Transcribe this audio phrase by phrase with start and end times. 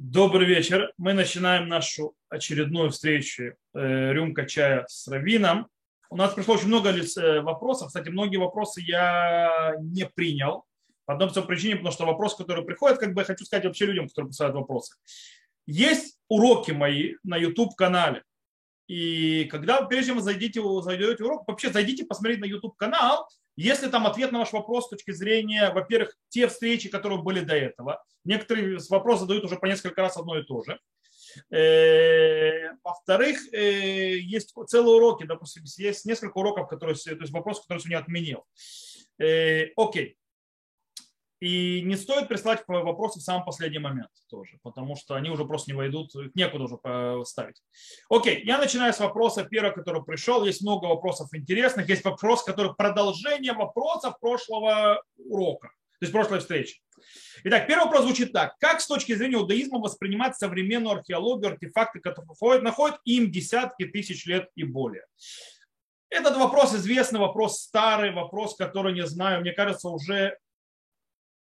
[0.00, 0.92] Добрый вечер.
[0.96, 5.66] Мы начинаем нашу очередную встречу э, «Рюмка чая с Равином».
[6.08, 7.88] У нас пришло очень много э, вопросов.
[7.88, 10.66] Кстати, многие вопросы я не принял.
[11.04, 14.06] По одной причине, потому что вопрос, который приходит, как бы я хочу сказать вообще людям,
[14.06, 14.94] которые писают вопросы.
[15.66, 18.22] Есть уроки мои на YouTube-канале.
[18.86, 23.28] И когда, прежде чем вы зайдете, зайдете урок, вообще зайдите посмотреть на YouTube-канал,
[23.60, 27.56] если там ответ на ваш вопрос с точки зрения, во-первых, те встречи, которые были до
[27.56, 28.04] этого.
[28.24, 30.78] Некоторые вопросы задают уже по несколько раз одно и то же.
[31.50, 37.80] Э, во-вторых, э, есть целые уроки, допустим, есть несколько уроков, которые, то есть вопросы, которые
[37.80, 38.44] сегодня отменил.
[39.18, 40.16] Э, окей.
[41.40, 45.70] И не стоит прислать вопросы в самый последний момент тоже, потому что они уже просто
[45.70, 47.62] не войдут, их некуда уже ставить.
[48.10, 50.44] Окей, я начинаю с вопроса первого, который пришел.
[50.44, 51.88] Есть много вопросов интересных.
[51.88, 56.80] Есть вопрос, который продолжение вопросов прошлого урока, то есть прошлой встречи.
[57.44, 58.56] Итак, первый вопрос звучит так.
[58.58, 64.48] Как с точки зрения иудаизма воспринимать современную археологию, артефакты, которые находят, им десятки тысяч лет
[64.56, 65.04] и более?
[66.10, 70.36] Этот вопрос известный, вопрос старый, вопрос, который, не знаю, мне кажется, уже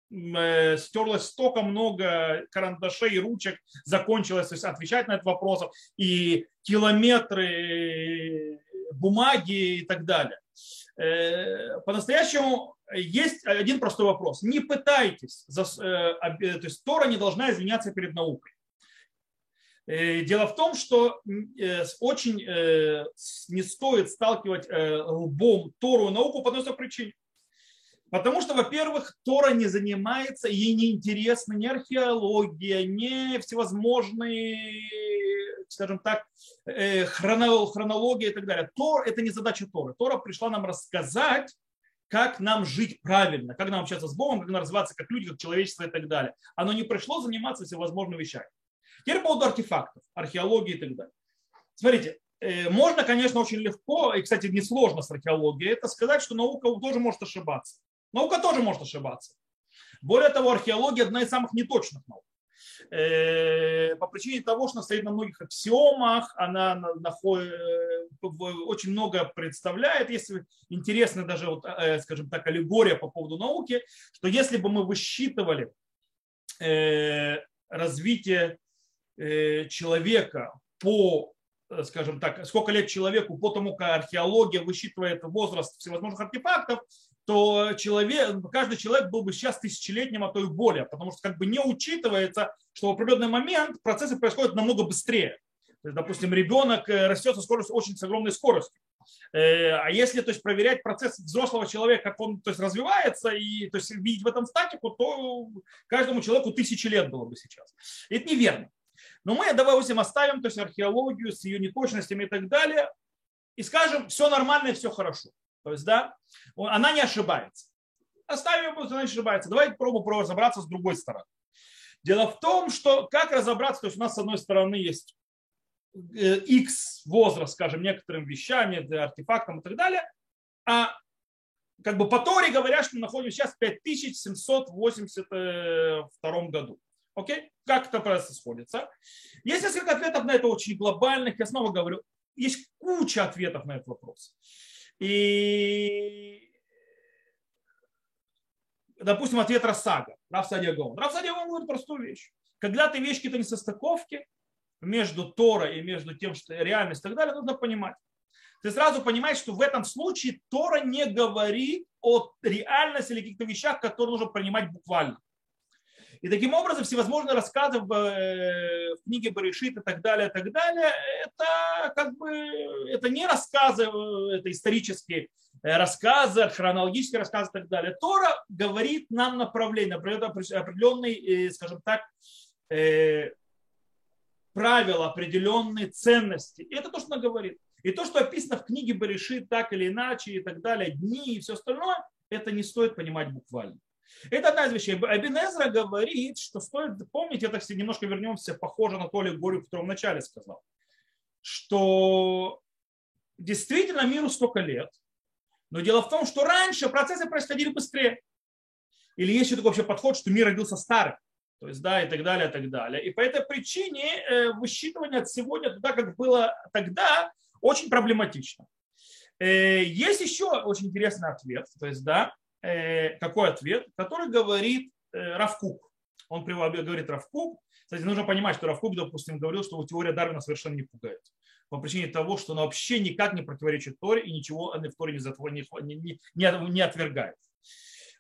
[0.09, 5.63] стерлось столько много карандашей и ручек, закончилось то есть отвечать на этот вопрос,
[5.97, 8.61] и километры
[8.93, 10.39] бумаги и так далее.
[10.97, 14.43] Э, по-настоящему есть один простой вопрос.
[14.43, 18.53] Не пытайтесь, э, то есть Тора не должна извиняться перед наукой.
[19.89, 21.21] Дело в том, что
[22.01, 27.13] очень не стоит сталкивать лбом Тору и науку по одной причине.
[28.19, 34.89] Потому что, во-первых, Тора не занимается, ей не интересна ни археология, ни всевозможные,
[35.69, 36.25] скажем так,
[36.67, 38.71] э, хронология и так далее.
[38.75, 39.95] Тор– это не задача Торы.
[39.99, 41.55] Тора пришла нам рассказать,
[42.09, 45.39] как нам жить правильно, как нам общаться с Богом, как нам развиваться как люди, как
[45.39, 46.35] человечество и так далее.
[46.55, 48.47] Оно не пришло заниматься всевозможными вещами.
[49.05, 51.13] Теперь по поводу артефактов, археологии и так далее.
[51.75, 56.69] Смотрите, э, можно, конечно, очень легко, и, кстати, несложно с археологией, это сказать, что наука
[56.81, 57.77] тоже может ошибаться.
[58.17, 59.35] Наука тоже может ошибаться.
[60.01, 62.25] Более того, археология одна из самых неточных наук.
[62.91, 70.09] Э, по причине того, что стоит на многих аксиомах, она э, очень много представляет.
[70.09, 73.83] Если интересно даже, вот, э, скажем так, аллегория по поводу науки,
[74.13, 75.71] что если бы мы высчитывали
[77.69, 78.59] развитие
[79.69, 81.35] человека по
[81.85, 86.81] скажем так, сколько лет человеку по тому, как археология высчитывает возраст всевозможных артефактов,
[87.27, 91.39] то человек, каждый человек был бы сейчас тысячелетним, а то и более, потому что как
[91.39, 95.39] бы не учитывается, что в определенный момент процессы происходят намного быстрее.
[95.83, 98.81] То есть, допустим, ребенок э, растет со скоростью, очень с огромной скоростью.
[99.33, 103.69] Э, а если то есть, проверять процесс взрослого человека, как он то есть, развивается, и
[103.71, 105.49] то есть, видеть в этом статику, то
[105.87, 107.75] каждому человеку тысячи лет было бы сейчас.
[108.09, 108.71] Это неверно.
[109.25, 112.89] Но мы, допустим, оставим то есть, археологию с ее неточностями и так далее,
[113.57, 115.31] и скажем, все нормально все хорошо.
[115.67, 116.17] То есть, да,
[116.57, 117.67] она не ошибается.
[118.29, 119.51] Оставим ее, она не ошибается.
[119.51, 121.25] Давайте попробуем разобраться с другой стороны.
[122.05, 125.17] Дело в том, что как разобраться, то есть у нас с одной стороны есть
[125.93, 130.09] X э, возраст, скажем, некоторым вещам, артефактам и так далее,
[130.67, 130.97] а
[131.83, 136.79] как бы по Торе говорят, что мы находимся сейчас в 5782 году.
[137.17, 137.51] Окей?
[137.67, 138.89] Как это просто сходится?
[139.43, 141.41] Есть несколько ответов на это очень глобальных.
[141.41, 142.03] Я снова говорю,
[142.37, 144.33] есть куча ответов на этот вопрос.
[144.99, 146.51] И,
[148.99, 150.97] допустим, ответ Рассага, Раф Садиагон.
[150.99, 152.33] Раф Садиагон говорит простую вещь.
[152.59, 154.27] Когда ты видишь какие-то несостыковки
[154.81, 157.97] между Тора и между тем, что реальность и так далее, нужно понимать.
[158.63, 163.81] Ты сразу понимаешь, что в этом случае Тора не говорит о реальности или каких-то вещах,
[163.81, 165.19] которые нужно принимать буквально.
[166.23, 170.51] И таким образом всевозможные рассказы в, э, в книге Баришит и так далее, и так
[170.53, 170.93] далее,
[171.25, 172.31] это как бы
[172.89, 175.29] это не рассказы, э, это исторические
[175.63, 177.97] э, рассказы, хронологические рассказы и так далее.
[178.01, 182.03] Тора говорит нам направление, определенные, скажем так,
[184.53, 186.63] правила, определенные ценности.
[186.63, 187.59] И это то, что она говорит.
[187.83, 191.41] И то, что описано в книге Баришит так или иначе и так далее, дни и
[191.41, 191.97] все остальное,
[192.31, 193.79] это не стоит понимать буквально.
[194.31, 194.99] Это одна из вещей.
[194.99, 199.87] Абинезра говорит, что стоит помнить, это немножко вернемся, похоже на то ли горю, которое в
[199.89, 200.63] начале сказал,
[201.41, 202.61] что
[203.39, 204.91] действительно миру столько лет,
[205.71, 208.21] но дело в том, что раньше процессы происходили быстрее.
[209.17, 211.17] Или есть еще такой вообще подход, что мир родился старым.
[211.61, 213.05] То есть, да, и так далее, и так далее.
[213.05, 217.33] И по этой причине э, высчитывание от сегодня туда, как было тогда,
[217.63, 218.67] очень проблематично.
[219.39, 221.67] Э, есть еще очень интересный ответ.
[221.81, 222.35] То есть, да,
[223.21, 225.91] какой ответ, который говорит э, Равкук.
[226.29, 226.45] Он
[226.83, 227.61] говорит Равкуб.
[227.85, 231.21] Кстати, нужно понимать, что Равкуб, допустим, говорил, что теория Дарвина совершенно не пугает.
[231.69, 235.15] По причине того, что она вообще никак не противоречит Торе и ничего в Торе
[235.53, 237.37] не, не, не, не отвергает.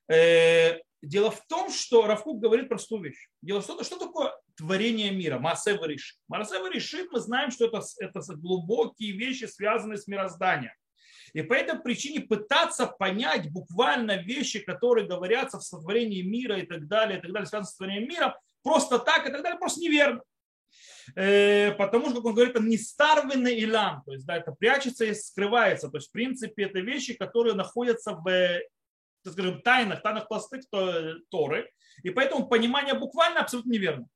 [0.08, 3.28] Э, дело в том, что Равкуб говорит простую вещь.
[3.42, 6.18] Дело в том, что такое творение мира, Маасева решит.
[6.28, 10.72] Маасева решит, мы знаем, что это, это глубокие вещи, связанные с мирозданием.
[11.36, 16.88] И по этой причине пытаться понять буквально вещи, которые говорятся в сотворении мира и так
[16.88, 20.22] далее, и так далее, связанные с сотворением мира, просто так и так далее, просто неверно.
[21.14, 25.12] Э, потому что, как он говорит, не старвенный илам, то есть да, это прячется и
[25.12, 25.90] скрывается.
[25.90, 28.24] То есть, в принципе, это вещи, которые находятся в
[29.22, 30.62] так скажем, тайнах, тайнах пластых
[31.28, 31.70] Торы,
[32.02, 34.06] и поэтому понимание буквально абсолютно неверно.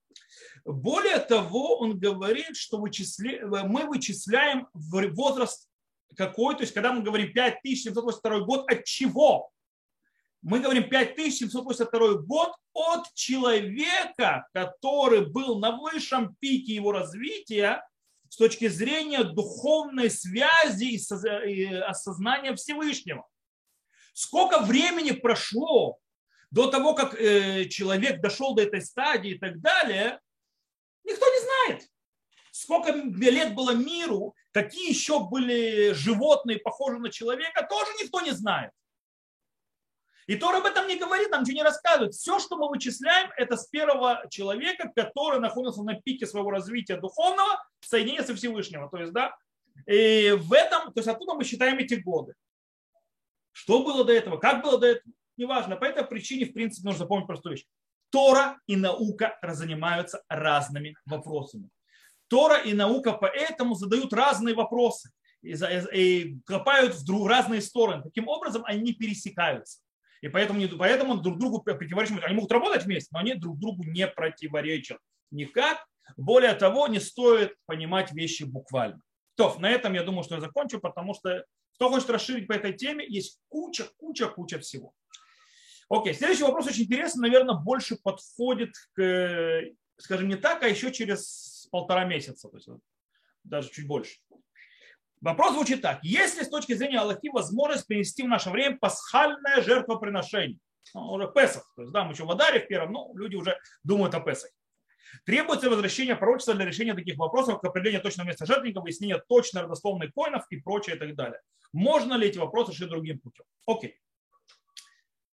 [0.64, 3.40] Более того, он говорит, что вычисли...
[3.42, 5.69] мы вычисляем возраст
[6.16, 9.50] какой, то есть когда мы говорим 5782 год, от чего?
[10.42, 17.86] Мы говорим 5782 год от человека, который был на высшем пике его развития
[18.28, 20.98] с точки зрения духовной связи
[21.46, 23.26] и осознания Всевышнего.
[24.14, 25.98] Сколько времени прошло
[26.50, 30.20] до того, как э, человек дошел до этой стадии и так далее,
[31.04, 31.88] никто не знает.
[32.50, 38.72] Сколько лет было миру, какие еще были животные, похожие на человека, тоже никто не знает.
[40.26, 42.14] И Тор об этом не говорит, нам ничего не рассказывает.
[42.14, 47.60] Все, что мы вычисляем, это с первого человека, который находится на пике своего развития духовного,
[47.80, 48.88] соединения со Всевышнего.
[48.88, 49.36] То есть, да,
[49.86, 52.34] и в этом, то есть оттуда мы считаем эти годы.
[53.52, 55.74] Что было до этого, как было до этого, неважно.
[55.74, 57.66] По этой причине, в принципе, нужно запомнить простую вещь.
[58.10, 61.70] Тора и наука занимаются разными вопросами.
[62.30, 65.10] Тора и наука поэтому задают разные вопросы
[65.42, 65.54] и,
[65.92, 68.04] и копают в друг, разные стороны.
[68.04, 69.80] Таким образом, они пересекаются.
[70.22, 72.22] И поэтому, поэтому друг другу противоречат.
[72.24, 74.98] Они могут работать вместе, но они друг другу не противоречат
[75.30, 75.84] никак.
[76.16, 79.00] Более того, не стоит понимать вещи буквально.
[79.34, 81.44] То, на этом я думаю, что я закончу, потому что
[81.74, 84.92] кто хочет расширить по этой теме, есть куча, куча, куча всего.
[85.88, 89.62] Окей, следующий вопрос очень интересный, наверное, больше подходит к,
[89.96, 92.68] скажем, не так, а еще через полтора месяца, то есть
[93.44, 94.18] даже чуть больше.
[95.20, 96.02] Вопрос звучит так.
[96.02, 100.58] Есть ли с точки зрения Аллахи возможность принести в наше время пасхальное жертвоприношение?
[100.94, 101.70] Ну, уже Песах.
[101.76, 104.50] То есть, да, мы еще в Адаре в первом, но люди уже думают о Песах.
[105.26, 110.12] Требуется возвращение пророчества для решения таких вопросов, как определение точного места жертвенника, выяснение точно родословных
[110.14, 111.40] коинов и прочее и так далее.
[111.72, 113.44] Можно ли эти вопросы решить другим путем?
[113.66, 113.98] Окей.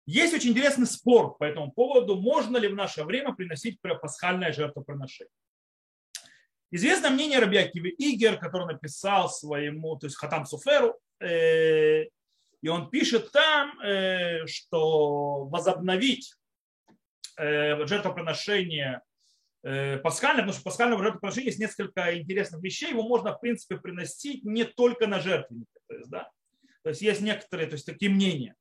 [0.05, 5.31] Есть очень интересный спор по этому поводу, можно ли в наше время приносить пасхальное жертвоприношение.
[6.71, 12.05] Известное мнение Рабиакиви Игер, который написал своему, то есть Хатам Суферу, э,
[12.61, 16.33] и он пишет там, э, что возобновить
[17.37, 19.01] э, жертвоприношение
[19.63, 22.91] Э, пасхальное, потому что пасхального жертвоприношения есть несколько интересных вещей.
[22.91, 25.67] Его можно, в принципе, приносить не только на жертвенники.
[25.89, 26.29] То есть, да?
[26.83, 28.55] то есть есть некоторые то есть, такие мнения.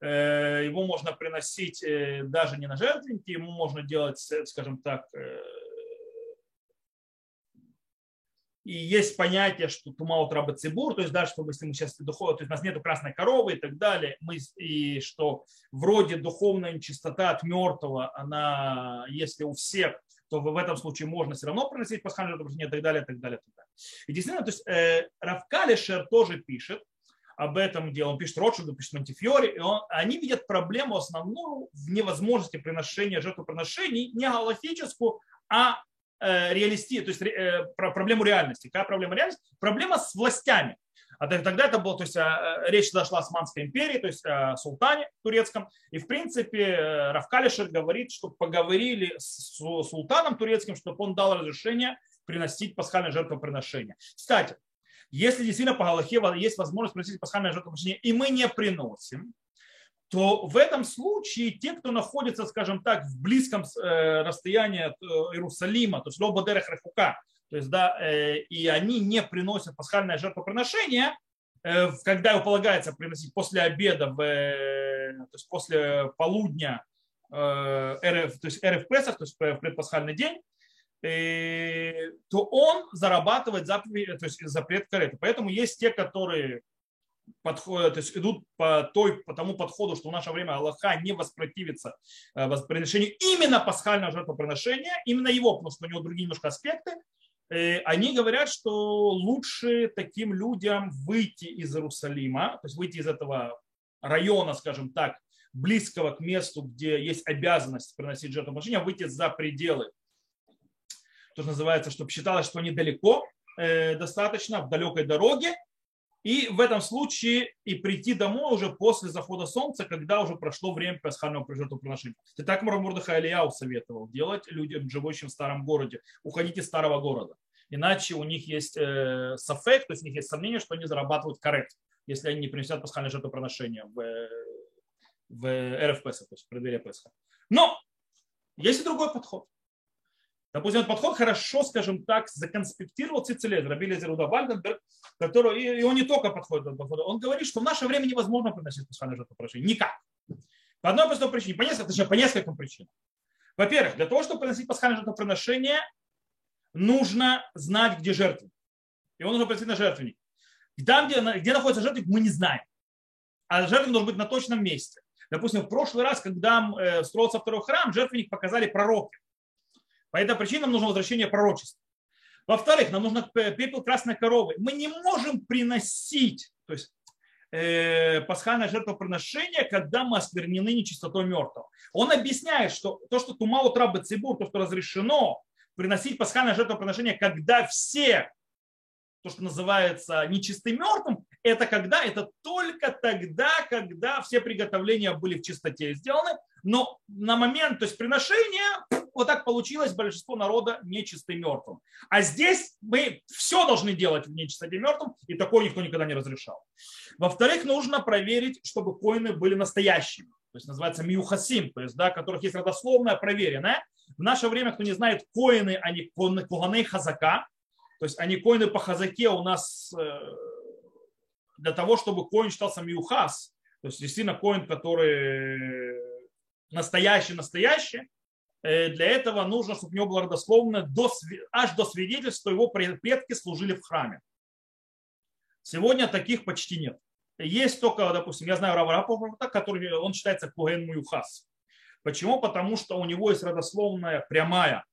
[0.00, 5.04] Э, его можно приносить э, даже не на жертвенники, ему можно делать, скажем так,
[8.68, 12.36] и есть понятие, что тумаут раба цибур, то есть да, что если мы сейчас духовно,
[12.36, 16.72] то есть у нас нету красной коровы и так далее, мы, и что вроде духовная
[16.72, 19.98] нечистота от мертвого, она, если у всех,
[20.28, 23.20] то в этом случае можно все равно приносить пасхальное жертвоприношение и так далее, и так
[23.20, 23.70] далее, и так далее.
[24.06, 26.82] И действительно, то есть э, Равкалишер тоже пишет
[27.38, 31.88] об этом деле, он пишет Ротшильду, пишет Монтифьори, и он, они видят проблему основную в
[31.88, 35.78] невозможности приношения жертвоприношений не галактическую, а
[36.20, 38.68] реалисти, то есть э, проблему реальности.
[38.68, 39.42] Какая проблема реальности?
[39.60, 40.76] Проблема с властями.
[41.18, 44.56] А тогда это было, то есть а, речь зашла о Османской империи, то есть о
[44.56, 45.68] султане турецком.
[45.90, 51.98] И в принципе э, Равкалишер говорит, что поговорили с султаном турецким, чтобы он дал разрешение
[52.24, 53.96] приносить пасхальное жертвоприношение.
[53.98, 54.56] Кстати,
[55.10, 59.32] если действительно по Галахе есть возможность приносить пасхальное жертвоприношение, и мы не приносим,
[60.08, 65.06] то в этом случае те, кто находится, скажем так, в близком э, расстоянии от э,
[65.34, 71.14] Иерусалима, то есть Лобадерах Рахука, то есть, да, э, и они не приносят пасхальное жертвоприношение,
[72.04, 76.84] когда его полагается приносить после обеда, в, то есть после полудня,
[77.28, 80.40] то есть РФ Песах, то есть в предпасхальный день,
[81.02, 85.18] то он зарабатывает заповедь, то есть запрет кареты.
[85.20, 86.62] Поэтому есть те, которые
[87.42, 91.12] подходят, то есть идут по, той, по тому подходу, что в наше время Аллаха не
[91.12, 91.96] воспротивится
[92.34, 96.92] приношению именно пасхального жертвоприношения, именно его, потому что у него другие немножко аспекты,
[97.50, 103.58] Э, они говорят, что лучше таким людям выйти из Иерусалима, то есть выйти из этого
[104.02, 105.16] района, скажем так,
[105.52, 109.90] близкого к месту, где есть обязанность приносить жертвоприношения, выйти за пределы.
[111.34, 115.54] То, что называется, чтобы считалось, что они далеко э, достаточно, в далекой дороге,
[116.28, 121.00] и в этом случае и прийти домой уже после захода солнца, когда уже прошло время
[121.00, 122.16] пасхального жертвоприношения.
[122.36, 127.34] И так Мурдыха Ильяу советовал делать людям, живущим в старом городе, уходить из старого города.
[127.70, 131.38] Иначе у них есть э, сафек, то есть у них есть сомнение, что они зарабатывают
[131.40, 131.74] коррект,
[132.06, 134.28] если они не принесут пасхальное жертвоприношение в,
[135.30, 137.08] в РФ то есть в преддверии Песха.
[137.48, 137.74] Но
[138.58, 139.46] есть и другой подход.
[140.54, 144.80] Допустим, этот подход хорошо, скажем так, законспектировал Цицелез, Рабили Зеруда Вальденберг,
[145.18, 148.52] который, и он не только подходит к подходу, он говорит, что в наше время невозможно
[148.52, 149.68] приносить пасхальное жертвоприношение.
[149.68, 149.92] Никак.
[150.80, 152.90] По одной простой причине, по нескольким, точнее, по нескольким причинам.
[153.56, 155.80] Во-первых, для того, чтобы приносить пасхальное жертвоприношение,
[156.72, 158.48] нужно знать, где жертвы.
[159.18, 160.16] Его нужно принести на жертвенник.
[160.86, 162.62] Там, где, где находится жертвенник, мы не знаем.
[163.48, 165.00] А жертвенник должен быть на точном месте.
[165.30, 169.18] Допустим, в прошлый раз, когда э, строился второй храм, жертвенник показали пророки.
[170.10, 171.80] По этой причине нам нужно возвращение пророчества.
[172.46, 174.54] Во-вторых, нам нужно пепел красной коровы.
[174.58, 176.90] Мы не можем приносить, то есть
[177.52, 181.68] э, пасхальное жертвоприношение, когда мы осквернены нечистотой мертвого.
[181.92, 185.42] Он объясняет, что то, что тумау трабы цибур, то, что разрешено
[185.74, 188.32] приносить пасхальное жертвоприношение, когда все,
[189.22, 192.04] то, что называется нечистым мертвым, это когда?
[192.04, 197.96] Это только тогда, когда все приготовления были в чистоте сделаны, но на момент, то есть
[197.96, 201.80] приношения, вот так получилось, большинство народа нечисто мертвым.
[202.08, 206.62] А здесь мы все должны делать в нечистоте мертвым, и такое никто никогда не разрешал.
[207.18, 210.28] Во-вторых, нужно проверить, чтобы коины были настоящими.
[210.52, 213.84] То есть называется миухасим, то есть, да, которых есть родословная, проверенная.
[214.16, 217.46] В наше время, кто не знает, коины, они куганы хазака,
[217.98, 220.20] то есть они коины по хазаке у нас э,
[221.58, 226.00] для того, чтобы коин считался миухас, то есть действительно коин, который
[226.70, 228.08] настоящий-настоящий,
[228.62, 231.10] э, для этого нужно, чтобы у него было родословно до,
[231.52, 234.20] аж до свидетельства, его предки служили в храме.
[235.62, 236.98] Сегодня таких почти нет.
[237.38, 241.46] Есть только, допустим, я знаю Рава Рапопорта, который, он считается Куген Муюхас.
[242.02, 242.40] Почему?
[242.40, 244.84] Потому что у него есть родословная прямая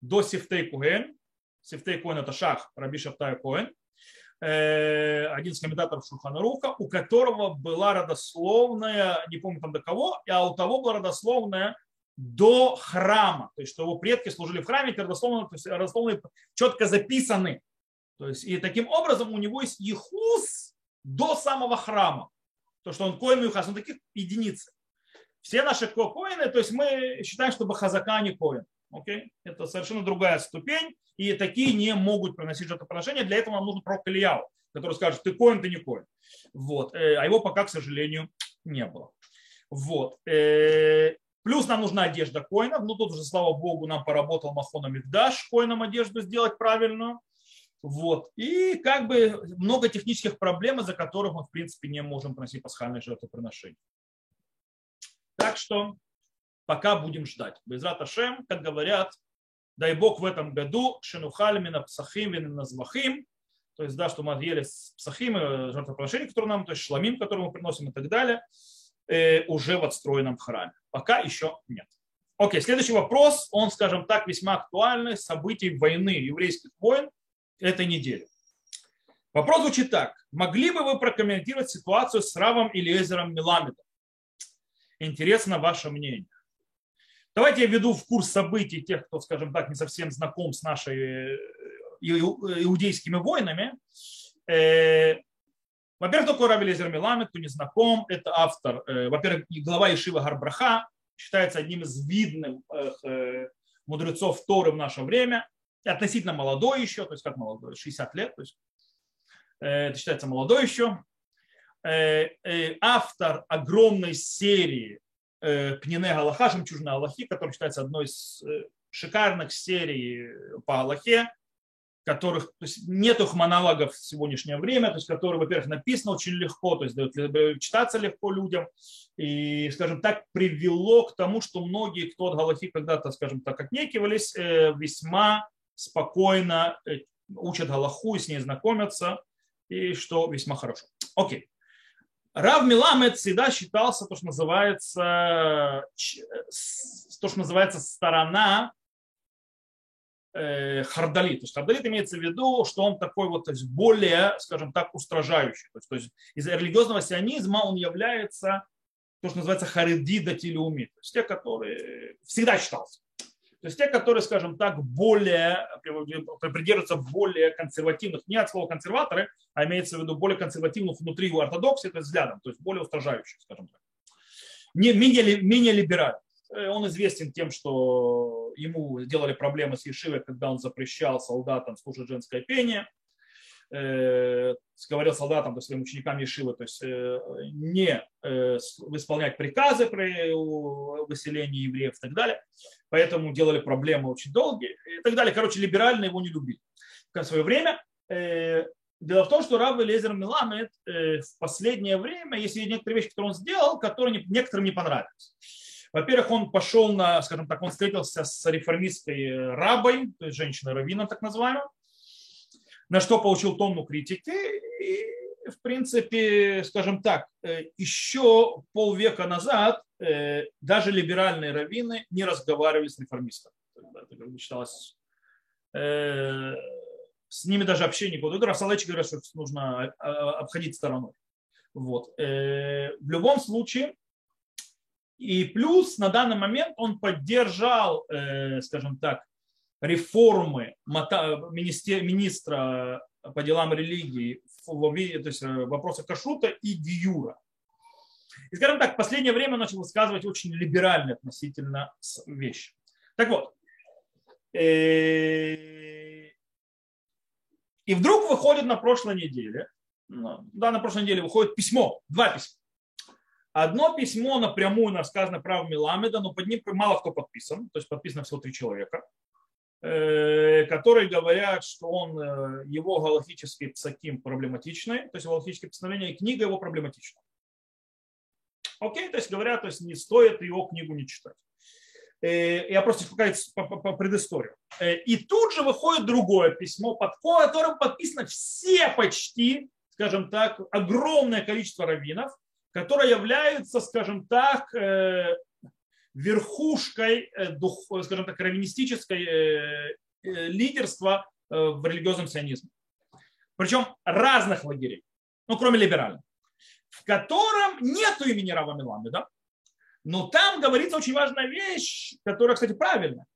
[0.00, 1.16] до Сифтей Куген.
[1.60, 2.98] Сифтей Куген это Шах, Раби
[3.40, 3.72] Куген.
[4.42, 10.50] Э, один из комментаторов Шуханаруха, у которого была родословная, не помню там до кого, а
[10.50, 11.76] у того была родословная
[12.16, 16.20] до храма, то есть что его предки служили в храме, эти родословные, то есть родословные
[16.54, 17.60] четко записаны.
[18.18, 22.28] То есть, и таким образом у него есть ехус до самого храма.
[22.82, 24.72] То, что он коин юхас, он таких единиц.
[25.40, 28.64] Все наши коины, то есть мы считаем, что бахазака не коин.
[28.92, 29.28] Okay?
[29.44, 33.24] Это совершенно другая ступень, и такие не могут приносить жертвоприношение.
[33.24, 36.04] Для этого нам нужен пророк Ильяу, который скажет, ты коин, ты не коин.
[36.52, 36.94] Вот.
[36.94, 38.28] Э, а его пока, к сожалению,
[38.64, 39.10] не было.
[39.70, 40.18] Вот.
[40.26, 42.82] Э, плюс нам нужна одежда коинов.
[42.82, 47.20] Ну, тут уже, слава богу, нам поработал Махона Мигдаш коинам одежду сделать правильную.
[47.82, 48.30] Вот.
[48.36, 53.00] И как бы много технических проблем, из-за которых мы, в принципе, не можем приносить пасхальное
[53.00, 53.78] жертвоприношение.
[55.36, 55.96] Так что
[56.66, 57.60] пока будем ждать.
[57.66, 59.12] Без Раташем, как говорят,
[59.76, 63.26] дай Бог в этом году шенухальмина псахим назвахим,
[63.76, 67.44] то есть, да, что мы с псахим, э, жертвоприношение, которое нам, то есть шламим, который
[67.44, 68.42] мы приносим и так далее,
[69.08, 70.72] э, уже в отстроенном храме.
[70.90, 71.86] Пока еще нет.
[72.36, 77.10] Окей, следующий вопрос, он, скажем так, весьма актуальный, событий войны, еврейских войн
[77.58, 78.26] этой недели.
[79.32, 80.14] Вопрос звучит так.
[80.30, 83.84] Могли бы вы прокомментировать ситуацию с Равом или Эзером Миламедом?
[84.98, 86.26] Интересно ваше мнение.
[87.34, 91.34] Давайте я веду в курс событий тех, кто, скажем так, не совсем знаком с нашими
[91.34, 91.38] э,
[92.02, 93.72] иудейскими войнами.
[94.46, 95.16] Э,
[95.98, 100.86] во-первых, такой Рави Лезер Миламед, кто не знаком, это автор, э, во-первых, глава Ишива Гарбраха,
[101.16, 102.60] считается одним из видных
[103.86, 105.48] мудрецов Торы в наше время,
[105.84, 108.58] относительно молодой еще, то есть как молодой, 60 лет, то есть
[109.60, 111.02] это считается молодой еще.
[112.80, 115.01] Автор огромной серии Э,
[115.42, 120.28] Пнине Галаха, Жемчужина Аллахи, который считается одной из э, шикарных серий
[120.66, 121.28] по Аллахе,
[122.04, 122.52] которых
[122.86, 126.96] нет их монологов в сегодняшнее время, то есть которые, во-первых, написано очень легко, то есть
[126.96, 128.66] дают читаться легко людям,
[129.16, 134.34] и, скажем так, привело к тому, что многие, кто от Галахи когда-то, скажем так, отнекивались,
[134.36, 136.80] э, весьма спокойно
[137.34, 139.22] учат Галаху и с ней знакомятся,
[139.68, 140.86] и что весьма хорошо.
[141.16, 141.48] Окей.
[142.34, 145.84] Рав Миламед всегда считался то, что называется,
[147.20, 148.72] то, что называется сторона
[150.32, 151.36] э, хардали.
[151.36, 154.94] То есть хардалит имеется в виду, что он такой вот, то есть более, скажем так,
[154.94, 155.68] устражающий.
[155.72, 158.64] То есть, то есть из религиозного сионизма он является
[159.20, 163.00] то, что называется хариди датилиуми, то есть те, которые всегда считался.
[163.62, 169.64] То есть те, которые, скажем так, более, придерживаются более консервативных, не от слова консерваторы, а
[169.64, 173.68] имеется в виду более консервативных внутри ортодоксии, то есть взглядом, то есть более устражающих, скажем
[173.68, 173.80] так.
[174.74, 176.18] Не, менее, менее либеральный.
[176.52, 182.08] Э, он известен тем, что ему сделали проблемы с Ешивой, когда он запрещал солдатам слушать
[182.08, 182.88] женское пение
[183.72, 187.20] говорил солдатам, то есть своим ученикам Ешивы, то есть э,
[187.52, 190.32] не э, исполнять приказы при
[191.08, 192.42] выселении евреев и так далее.
[192.90, 195.34] Поэтому делали проблемы очень долгие и так далее.
[195.34, 196.58] Короче, либерально его не любили
[197.14, 197.82] в свое время.
[198.08, 198.64] Э,
[199.00, 203.30] дело в том, что Рав Лезер Миламед э, в последнее время, есть некоторые вещи, которые
[203.30, 205.34] он сделал, которые некоторым не понравились.
[205.92, 211.20] Во-первых, он пошел на, скажем так, он встретился с реформистской рабой, то есть женщиной-раввином так
[211.20, 211.68] называемым,
[212.92, 214.30] на что получил тонну критики.
[214.30, 222.88] И, в принципе, скажем так, э, еще полвека назад э, даже либеральные раввины не разговаривали
[222.88, 223.54] с реформистами.
[223.74, 224.98] Это как бы считалось
[225.74, 226.54] э,
[227.28, 228.38] с ними даже общение не буду.
[228.44, 231.12] Рафсалечи говорят, что нужно обходить стороной.
[231.72, 232.10] Вот.
[232.18, 233.94] В любом случае,
[235.16, 238.06] и плюс на данный момент он поддержал,
[238.60, 239.24] скажем так,
[239.82, 240.74] реформы
[242.02, 247.36] министра по делам религии, то есть э, вопроса кашрута и гиюра.
[248.50, 251.92] И, скажем так, в последнее время начал высказывать очень либеральные относительно
[252.26, 252.74] вещи.
[253.16, 253.54] Так вот,
[254.54, 256.28] э,
[257.84, 259.66] и вдруг выходит на прошлой неделе,
[260.08, 262.56] ну, да, на прошлой неделе выходит письмо, два письма.
[263.52, 268.22] Одно письмо напрямую рассказано правом Миламеда, но под ним мало кто подписан, то есть подписано
[268.22, 269.02] всего три человека.
[269.84, 276.16] Э, которые говорят, что он, э, его галактический псаким проблематичный, то есть галактическое постановление и
[276.16, 277.20] книга его проблематична.
[278.78, 281.34] Окей, то есть говорят, то есть не стоит его книгу не читать.
[282.20, 284.54] Э, я просто показать по, по, по предысторию.
[284.80, 291.86] И тут же выходит другое письмо, под которым подписано все почти, скажем так, огромное количество
[291.86, 292.30] раввинов,
[292.70, 294.72] которые являются, скажем так,
[296.14, 302.70] верхушкой, э, дух, скажем так, раввинистической э, э, лидерства в религиозном сионизме.
[303.56, 305.02] Причем разных лагерей,
[305.48, 306.22] ну, кроме либеральных,
[306.88, 309.28] в котором нету имени Рава Миламеда,
[310.04, 313.26] но там говорится очень важная вещь, которая, кстати, правильная,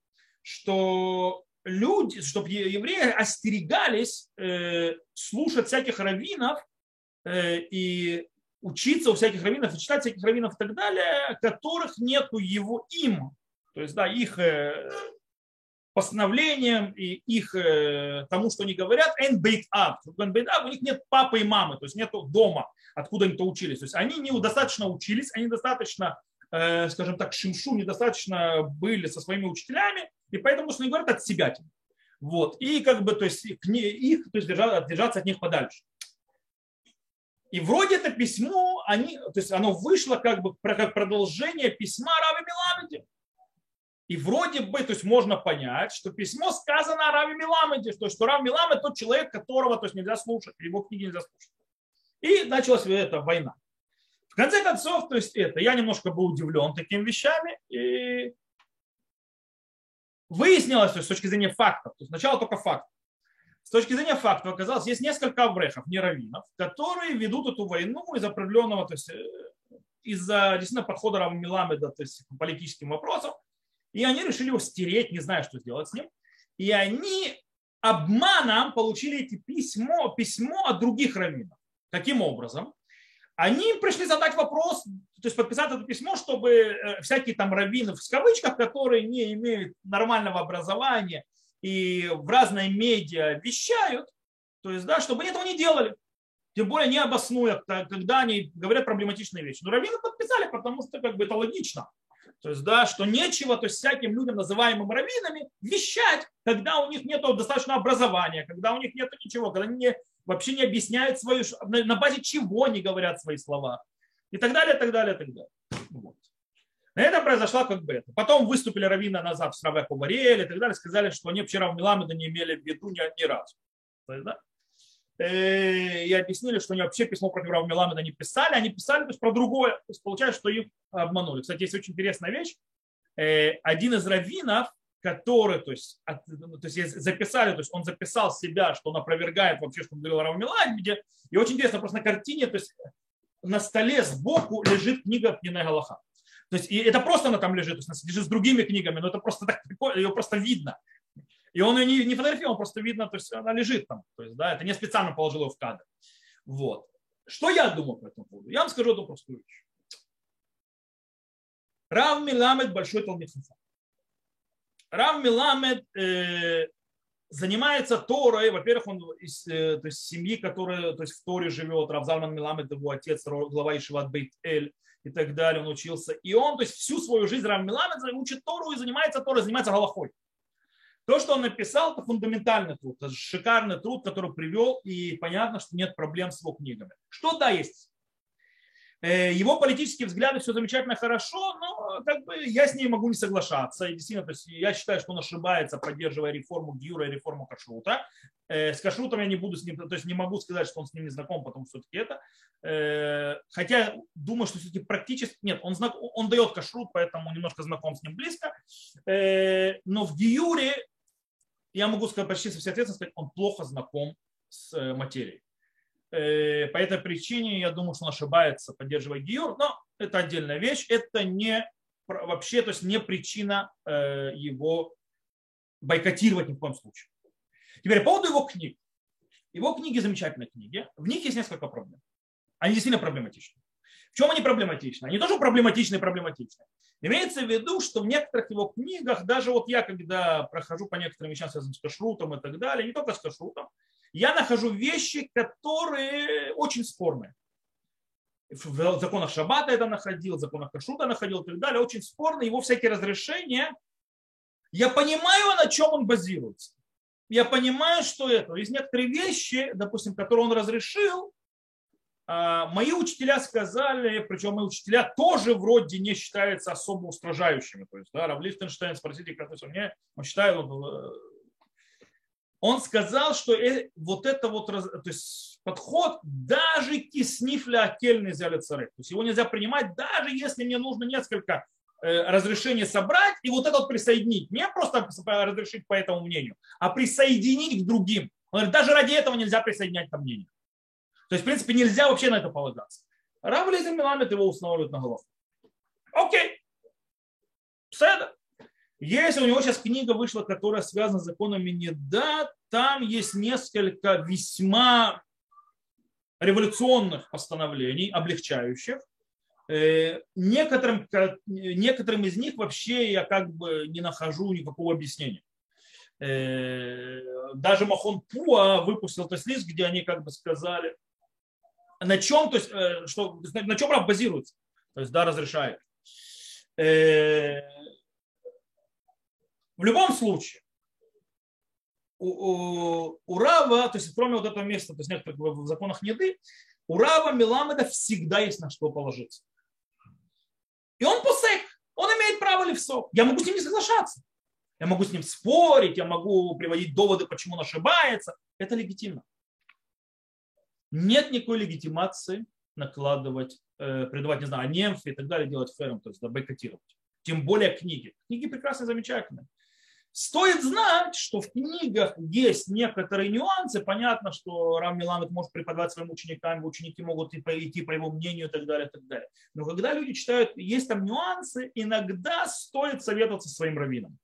[0.43, 6.65] что люди, чтобы евреи остерегались э, слушать всяких раввинов
[7.25, 8.29] э, и
[8.67, 13.31] учиться у всяких раввинов и читать всяких раввинов и так далее, которых нету его им,
[13.75, 14.91] то есть да, их э,
[15.95, 20.01] постановлениям и их э, тому, что они говорят, бейт ап.
[20.07, 23.79] У них нет папы и мамы, то есть нет дома, откуда они то учились.
[23.79, 26.19] То есть они недостаточно учились, они достаточно,
[26.51, 31.23] э, скажем так, шимшу, недостаточно были со своими учителями, и поэтому, что они говорят, от
[31.23, 31.55] себя.
[32.21, 32.57] Вот.
[32.61, 35.83] И как бы, то есть их, то есть держаться, держаться от них подальше.
[37.51, 42.45] И вроде это письмо, они, то есть оно вышло как бы как продолжение письма Рави
[42.45, 43.07] Миламеде.
[44.09, 48.27] И вроде бы, то есть можно понять, что письмо сказано о Рави Миламеде, что, что
[48.27, 51.53] Рав Миламед тот человек, которого то есть, нельзя слушать, его книги нельзя слушать.
[52.21, 53.55] И началась эта война.
[54.29, 58.35] В конце концов, то есть это, я немножко был удивлен такими вещами, и
[60.29, 62.87] выяснилось, то есть, с точки зрения фактов, то есть сначала только факт,
[63.67, 68.23] с точки зрения фактов оказалось, есть несколько аврехов, не раввинов, которые ведут эту войну из
[68.23, 69.17] определенного, то есть э,
[70.05, 73.33] из-за действительно подхода Рава Миламеда, то есть политическим вопросам,
[73.93, 76.09] и они решили его стереть, не знаю, что сделать с ним.
[76.59, 77.35] И они
[77.81, 81.59] обманом получили эти письмо, письмо от других раввинов.
[81.91, 82.73] Каким образом?
[83.35, 88.01] Они пришли задать вопрос, то есть подписать это письмо, чтобы э, всякие там раввины в
[88.09, 91.25] кавычках, которые не имеют нормального образования,
[91.67, 94.09] и в разные медиа вещают,
[94.63, 95.97] то есть, да, чтобы они этого не делали.
[96.55, 99.65] Тем более не обоснуя, когда они говорят проблематичные вещи.
[99.65, 101.91] Но раввины подписали, потому что как бы это логично.
[102.41, 107.05] То есть, да, что нечего, то есть всяким людям, называемым раввинами, вещать, когда у них
[107.05, 111.43] нет достаточно образования, когда у них нет ничего, когда они не, вообще не объясняют свои,
[111.65, 113.83] на базе чего они говорят свои слова.
[114.31, 115.51] И так далее, и так далее, и так далее.
[115.91, 116.17] Вот.
[116.97, 118.11] На этом произошла как бы это.
[118.15, 122.15] Потом выступили раввины назад в Сраве Кубарель и так далее, сказали, что они вообще Равмиламеда
[122.15, 123.55] не имели в виду ни, ни разу.
[124.09, 124.41] да?
[125.19, 129.21] Э, и объяснили, что они вообще письмо против Равмиламеда не писали, они писали то есть,
[129.21, 129.73] про другое.
[129.73, 131.43] То есть получается, что их обманули.
[131.43, 132.57] Кстати, есть очень интересная вещь.
[133.19, 134.69] Э, один из раввинов,
[135.03, 139.61] который, то есть, от, то есть записали, то есть он записал себя, что он опровергает
[139.61, 141.03] вообще, что он говорил о Равмиламеде.
[141.31, 142.75] И очень интересно, просто на картине, то есть
[143.43, 145.99] на столе сбоку лежит книга Пнина Галаха.
[146.51, 149.01] То есть и это просто она там лежит, то есть она лежит с другими книгами,
[149.01, 150.79] но это просто так прикольно, ее просто видно.
[151.53, 154.03] И он ее не, не фотографировал, просто видно, то есть она лежит там.
[154.17, 155.83] То есть, да, это не специально положил ее в кадр.
[156.45, 156.87] Вот.
[157.27, 158.49] Что я думаю по этому поводу?
[158.51, 159.65] Я вам скажу одну простую вещь.
[161.91, 163.31] Рав Миламед большой Талмит
[164.91, 166.69] Рав Миламед э,
[167.31, 171.91] занимается Торой, во-первых, он из э, то есть, семьи, которая то есть, в Торе живет,
[171.91, 174.73] Рав Залман Миламед, его отец, глава Ишиват Бейт Эль
[175.07, 176.13] и так далее, он учился.
[176.13, 179.71] И он то есть, всю свою жизнь Рав Миламед учит Тору и занимается Торой, занимается
[179.71, 180.11] Галахой.
[181.07, 185.77] То, что он написал, это фундаментальный труд, это шикарный труд, который привел, и понятно, что
[185.77, 186.91] нет проблем с его книгами.
[187.09, 187.89] Что да, есть
[189.03, 193.87] его политические взгляды все замечательно хорошо, но как бы я с ней могу не соглашаться.
[193.87, 198.07] И действительно, то есть я считаю, что он ошибается, поддерживая реформу Гюра и реформу Кашрута.
[198.49, 200.87] Э, с Кашрутом я не буду с ним, то есть не могу сказать, что он
[200.87, 202.21] с ним не знаком, потому что все-таки это.
[202.63, 207.95] Э, хотя думаю, что все-таки практически нет, он, знак, он дает Кашрут, поэтому немножко знаком
[207.95, 208.53] с ним близко.
[209.05, 210.75] Но в Гиюре
[211.73, 214.15] я могу сказать почти со всей ответственностью он плохо знаком
[214.49, 215.43] с материей.
[216.13, 220.87] Э, по этой причине я думаю, что он ошибается, поддерживая Гиюр, но это отдельная вещь,
[220.89, 221.69] это не
[222.07, 224.95] вообще, то есть не причина э, его
[225.81, 227.11] бойкотировать ни в коем случае.
[227.83, 228.79] Теперь по поводу его книг.
[229.53, 230.87] Его книги замечательные книги.
[230.97, 232.01] В них есть несколько проблем.
[232.59, 233.61] Они действительно проблематичны.
[234.13, 235.09] В чем они проблематичны?
[235.09, 236.65] Они тоже проблематичны и проблематичны.
[237.03, 241.31] Имеется в виду, что в некоторых его книгах, даже вот я, когда прохожу по некоторым
[241.31, 243.69] вещам, связанным с кашрутом и так далее, не только с кашрутом,
[244.13, 247.35] я нахожу вещи, которые очень спорные.
[248.49, 251.81] В законах Шаббата это находил, в законах Кашута находил и так далее.
[251.81, 252.43] Очень спорно.
[252.43, 253.75] Его всякие разрешения.
[254.71, 256.73] Я понимаю, на чем он базируется.
[257.29, 258.55] Я понимаю, что это.
[258.55, 261.35] Есть некоторые вещи, допустим, которые он разрешил,
[262.29, 267.87] а, мои учителя сказали, причем мои учителя тоже вроде не считаются особо устражающими.
[267.91, 271.15] То есть, да, Рав Лихтенштейн, спросите, как мне, он считает, он
[272.81, 278.87] сказал, что э, вот это вот то есть подход даже киснифля отельный взяли цары.
[278.87, 281.67] То есть его нельзя принимать, даже если мне нужно несколько
[282.03, 284.51] э, разрешений собрать и вот это вот присоединить.
[284.51, 288.31] Не просто разрешить по этому мнению, а присоединить к другим.
[288.51, 290.49] Он говорит, даже ради этого нельзя присоединять ко мнению.
[291.29, 293.03] То есть, в принципе, нельзя вообще на это полагаться.
[293.43, 295.25] Рав Лизер Миламет его устанавливает на голову.
[296.13, 296.63] Окей.
[297.91, 298.36] Седа.
[298.99, 305.23] Если у него сейчас книга вышла, которая связана с законами Неда, там есть несколько весьма
[306.41, 308.99] революционных постановлений, облегчающих.
[309.69, 311.09] Э, некоторым,
[311.47, 315.43] некоторым из них вообще я как бы не нахожу никакого объяснения.
[316.19, 317.21] Э,
[317.55, 320.97] даже Махон Пуа выпустил тест лист, где они как бы сказали,
[322.01, 324.55] на чем, то есть, э, что, на чем раб базируется.
[324.95, 325.81] То есть, да, разрешает.
[329.77, 330.63] В любом случае,
[332.19, 336.03] у, у, у Рава, то есть кроме вот этого места, то есть некоторых в законах
[336.03, 336.39] неды,
[336.89, 339.43] у Рава Миламеда всегда есть на что положиться.
[340.99, 341.63] И он пусек,
[341.95, 343.09] он имеет право левсо.
[343.13, 344.23] Я могу с ним не соглашаться.
[344.79, 348.37] Я могу с ним спорить, я могу приводить доводы, почему он ошибается.
[348.59, 349.23] Это легитимно.
[350.91, 356.11] Нет никакой легитимации накладывать, э, придавать, не знаю, немфи и так далее, делать ферм, то
[356.11, 356.97] есть бойкотировать.
[357.23, 358.15] Тем более книги.
[358.29, 359.47] Книги прекрасные, замечательные.
[360.19, 363.81] Стоит знать, что в книгах есть некоторые нюансы.
[363.81, 368.49] Понятно, что Рам Миламет может преподавать своим ученикам, ученики могут и идти по его мнению
[368.49, 369.29] и так далее, и так далее.
[369.53, 374.17] Но когда люди читают, есть там нюансы, иногда стоит советоваться своим раввином.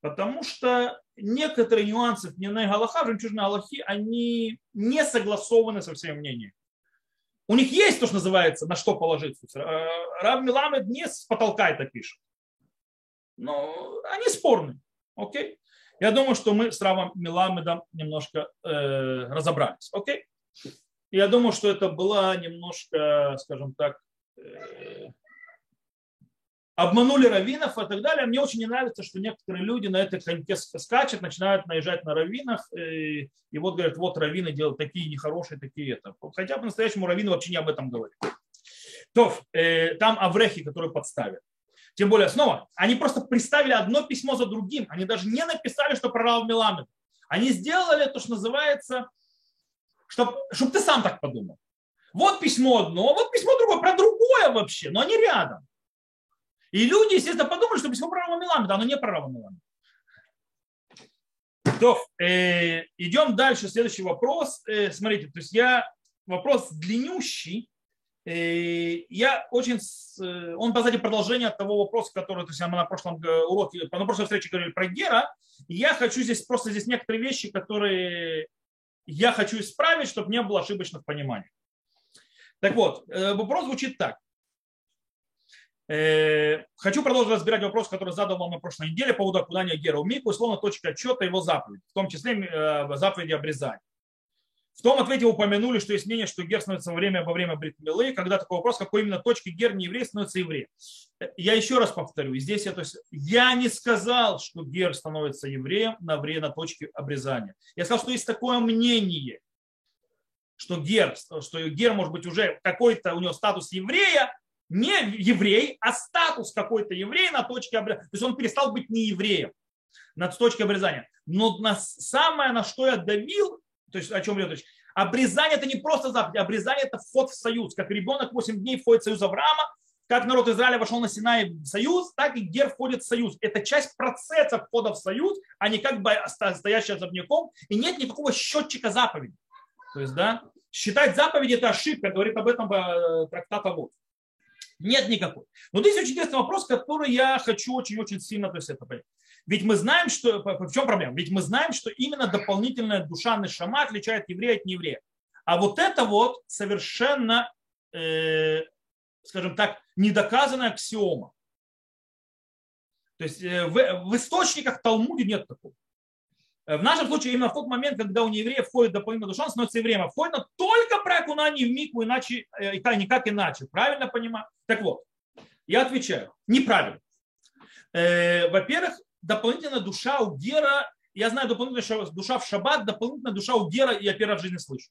[0.00, 6.54] Потому что некоторые нюансы в Нинай Галаха, жемчужной Галахи, они не согласованы со всеми мнениями.
[7.46, 9.46] У них есть то, что называется, на что положиться.
[9.60, 9.86] Э,
[10.22, 12.18] Рав Миламед не с потолка это пишет.
[13.36, 14.80] Но они спорные.
[15.16, 15.58] Окей?
[15.98, 19.90] Я думаю, что мы с Равом Миламедом немножко э, разобрались.
[19.92, 20.24] Окей?
[21.10, 23.98] Я думаю, что это была немножко, скажем так,
[24.38, 25.08] э,
[26.74, 28.26] обманули раввинов и так далее.
[28.26, 32.60] Мне очень не нравится, что некоторые люди на этой коньке скачут, начинают наезжать на раввинов,
[32.74, 36.14] и, э, и вот говорят, вот раввины делают такие нехорошие, такие это.
[36.34, 38.18] Хотя по-настоящему раввины вообще не об этом говорят.
[39.14, 41.40] То, э, там Аврехи, которые подставят.
[41.96, 44.86] Тем более, снова, они просто представили одно письмо за другим.
[44.90, 46.86] Они даже не написали, что про Рав Меламед.
[47.26, 49.08] Они сделали то, что называется,
[50.06, 51.58] чтобы чтоб ты сам так подумал.
[52.12, 55.66] Вот письмо одно, вот письмо другое, про другое вообще, но они рядом.
[56.70, 59.60] И люди, естественно, подумали, что письмо про Рава Меламеда, оно не про Рава Меламеда.
[61.80, 63.68] То, э, идем дальше.
[63.68, 64.62] Следующий вопрос.
[64.66, 65.90] Э, смотрите, то есть я
[66.26, 67.70] вопрос длиннющий,
[68.26, 69.78] И я очень,
[70.56, 74.24] он, по сути, продолжение того вопроса, который то есть, мы на прошлом уроке, на прошлой
[74.24, 75.32] встрече говорили про Гера.
[75.68, 78.48] я хочу здесь просто здесь некоторые вещи, которые
[79.06, 81.48] я хочу исправить, чтобы не было ошибочных пониманий.
[82.58, 84.18] Так вот, вопрос звучит так.
[85.88, 90.00] Э, хочу продолжить разбирать вопрос, который задал вам на прошлой неделе по поводу окунания Гера
[90.00, 93.80] в Мику, условно точка отчета его заповеди, в том числе э, заповеди обрезания.
[94.76, 98.12] В том ответе упомянули, что есть мнение, что гер становится во время, во время бритмилы,
[98.12, 100.68] когда такой вопрос, какой именно точки гер не еврей становится евреем.
[101.38, 105.96] Я еще раз повторю, здесь я, то есть, я не сказал, что гер становится евреем
[106.00, 107.54] на время точки обрезания.
[107.74, 109.40] Я сказал, что есть такое мнение,
[110.56, 115.94] что гер, что гер может быть уже какой-то у него статус еврея, не еврей, а
[115.94, 118.08] статус какой-то еврей на точке обрезания.
[118.10, 119.52] То есть он перестал быть не евреем
[120.16, 121.08] на точке обрезания.
[121.24, 123.60] Но на самое, на что я давил,
[123.90, 127.34] то есть о чем я речь, обрезание это не просто заповедь, обрезание это вход в
[127.34, 127.74] союз.
[127.74, 129.74] Как ребенок 8 дней входит в союз Авраама,
[130.08, 133.36] как народ Израиля вошел на Синай в союз, так и Гер входит в союз.
[133.40, 137.50] Это часть процесса входа в союз, а не как бы стоящий особняком.
[137.68, 139.36] И нет никакого счетчика заповедей.
[139.94, 143.90] То есть, да, считать заповеди это ошибка, говорит об этом э, трактат Авод.
[144.78, 145.44] Нет никакой.
[145.72, 149.04] Но здесь очень интересный вопрос, который я хочу очень-очень сильно то есть, это понять.
[149.46, 150.42] Ведь мы знаем, что...
[150.42, 151.14] В чем проблема?
[151.14, 155.00] Ведь мы знаем, что именно дополнительная душа Нешама отличает еврея от нееврея.
[155.44, 157.52] А вот это вот совершенно,
[157.92, 158.62] э,
[159.22, 161.32] скажем так, недоказанная аксиома.
[163.18, 165.74] То есть э, в, в источниках Талмуде нет такого.
[166.66, 169.78] В нашем случае именно в тот момент, когда у неевреев входит дополнительная душа, он становится
[169.78, 170.02] евреем.
[170.02, 173.66] А входит но только про окунание в мику, иначе, э, и никак иначе.
[173.66, 174.46] Правильно понимаю?
[174.66, 175.04] Так вот,
[175.68, 177.00] я отвечаю, неправильно.
[177.92, 183.68] Э, во-первых, дополнительная душа у Гера, я знаю дополнительная душа в шаббат, дополнительная душа у
[183.68, 184.90] Гера я первый раз в жизни слышу.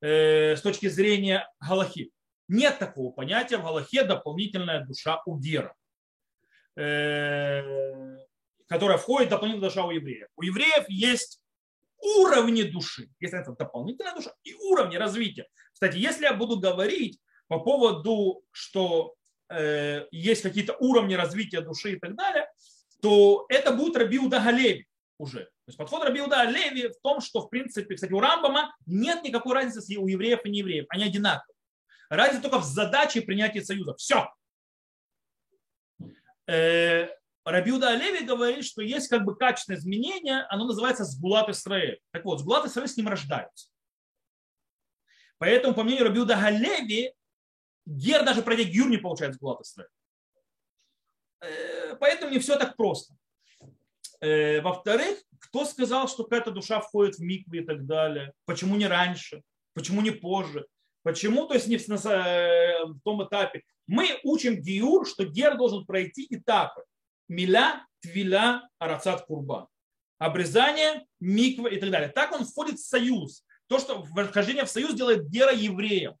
[0.00, 2.10] Э, с точки зрения Галахи.
[2.48, 5.74] Нет такого понятия в Галахе дополнительная душа у Гера
[8.68, 10.28] которая входит в дополнительная душа у евреев.
[10.36, 11.40] У евреев есть
[11.98, 13.08] уровни души.
[13.20, 15.46] Если это дополнительная душа и уровни развития.
[15.72, 19.14] Кстати, если я буду говорить по поводу, что
[19.48, 22.50] э, есть какие-то уровни развития души и так далее,
[23.00, 24.86] то это будет Рабиуда Галеви
[25.18, 25.44] уже.
[25.44, 29.54] То есть подход Рабиуда Галеви в том, что в принципе, кстати, у Рамбама нет никакой
[29.54, 30.86] разницы у евреев и неевреев.
[30.88, 31.56] Они одинаковые.
[32.08, 33.94] Разница только в задаче принятия союза.
[33.96, 34.32] Все.
[36.46, 37.08] Э,
[37.44, 42.00] Рабиуда Олеви говорит, что есть как бы качественное изменение, оно называется сгулат Исраэль.
[42.12, 43.68] Так вот, сгулат Исраэль с ним рождаются.
[45.38, 47.12] Поэтому, по мнению Рабиуда Галеви,
[47.86, 49.88] гер даже пройдя гюр не получает сгулат Исраэль.
[51.98, 53.14] Поэтому не все так просто.
[54.20, 58.32] Э, во-вторых, кто сказал, что какая-то душа входит в миквы и так далее?
[58.44, 59.42] Почему не раньше?
[59.74, 60.66] Почему не позже?
[61.02, 63.62] Почему, то есть не в э, том этапе?
[63.86, 66.82] Мы учим гиур, что гер должен пройти этапы
[67.28, 69.68] миля, твиля, арацат курба.
[70.18, 72.08] Обрезание, миква и так далее.
[72.08, 73.44] Так он входит в союз.
[73.66, 76.14] То, что вхождение в союз делает гера евреем.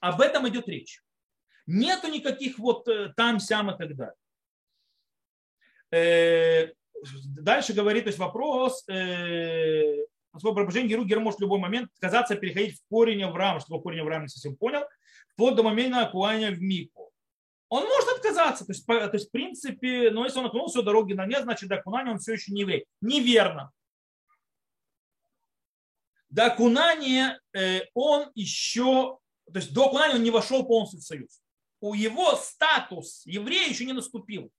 [0.00, 1.02] Об этом идет речь.
[1.66, 4.14] Нету никаких вот э, там, сям и так далее.
[5.90, 6.72] Э,
[7.40, 10.04] дальше говорит, то есть вопрос, э,
[10.38, 14.00] свое пробуждение Геру, Гер может в любой момент отказаться переходить в корень Авраама, чтобы корень
[14.00, 14.82] Авраама не совсем понял,
[15.32, 17.08] вплоть до момента окуания в Мику
[17.68, 18.64] он может отказаться.
[18.64, 21.42] То есть, по, то есть в принципе, но если он окунул все дороги на нет,
[21.42, 22.86] значит до окунания он все еще не еврей.
[23.00, 23.70] Неверно.
[26.30, 31.42] До окунания э, он еще, то есть до окунания он не вошел полностью в союз.
[31.80, 34.50] У его статус еврея еще не наступил.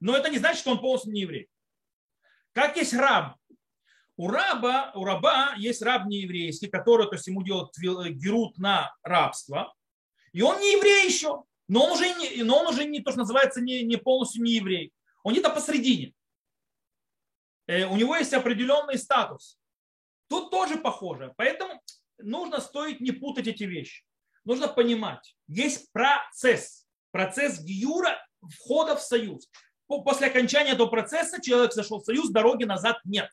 [0.00, 1.48] Но это не значит, что он полностью не еврей.
[2.52, 3.36] Как есть раб.
[4.16, 9.74] У раба, у раба есть раб нееврейский, который, то есть ему делают герут на рабство.
[10.32, 13.20] И он не еврей еще но он уже не, но он уже не то, что
[13.20, 14.92] называется, не, не полностью не еврей.
[15.22, 16.14] Он где-то посредине.
[17.66, 19.58] Э, у него есть определенный статус.
[20.28, 21.34] Тут тоже похоже.
[21.36, 21.82] Поэтому
[22.18, 24.04] нужно стоит не путать эти вещи.
[24.44, 26.86] Нужно понимать, есть процесс.
[27.10, 29.50] Процесс гиюра входа в союз.
[29.86, 33.30] После окончания этого процесса человек зашел в союз, дороги назад нет.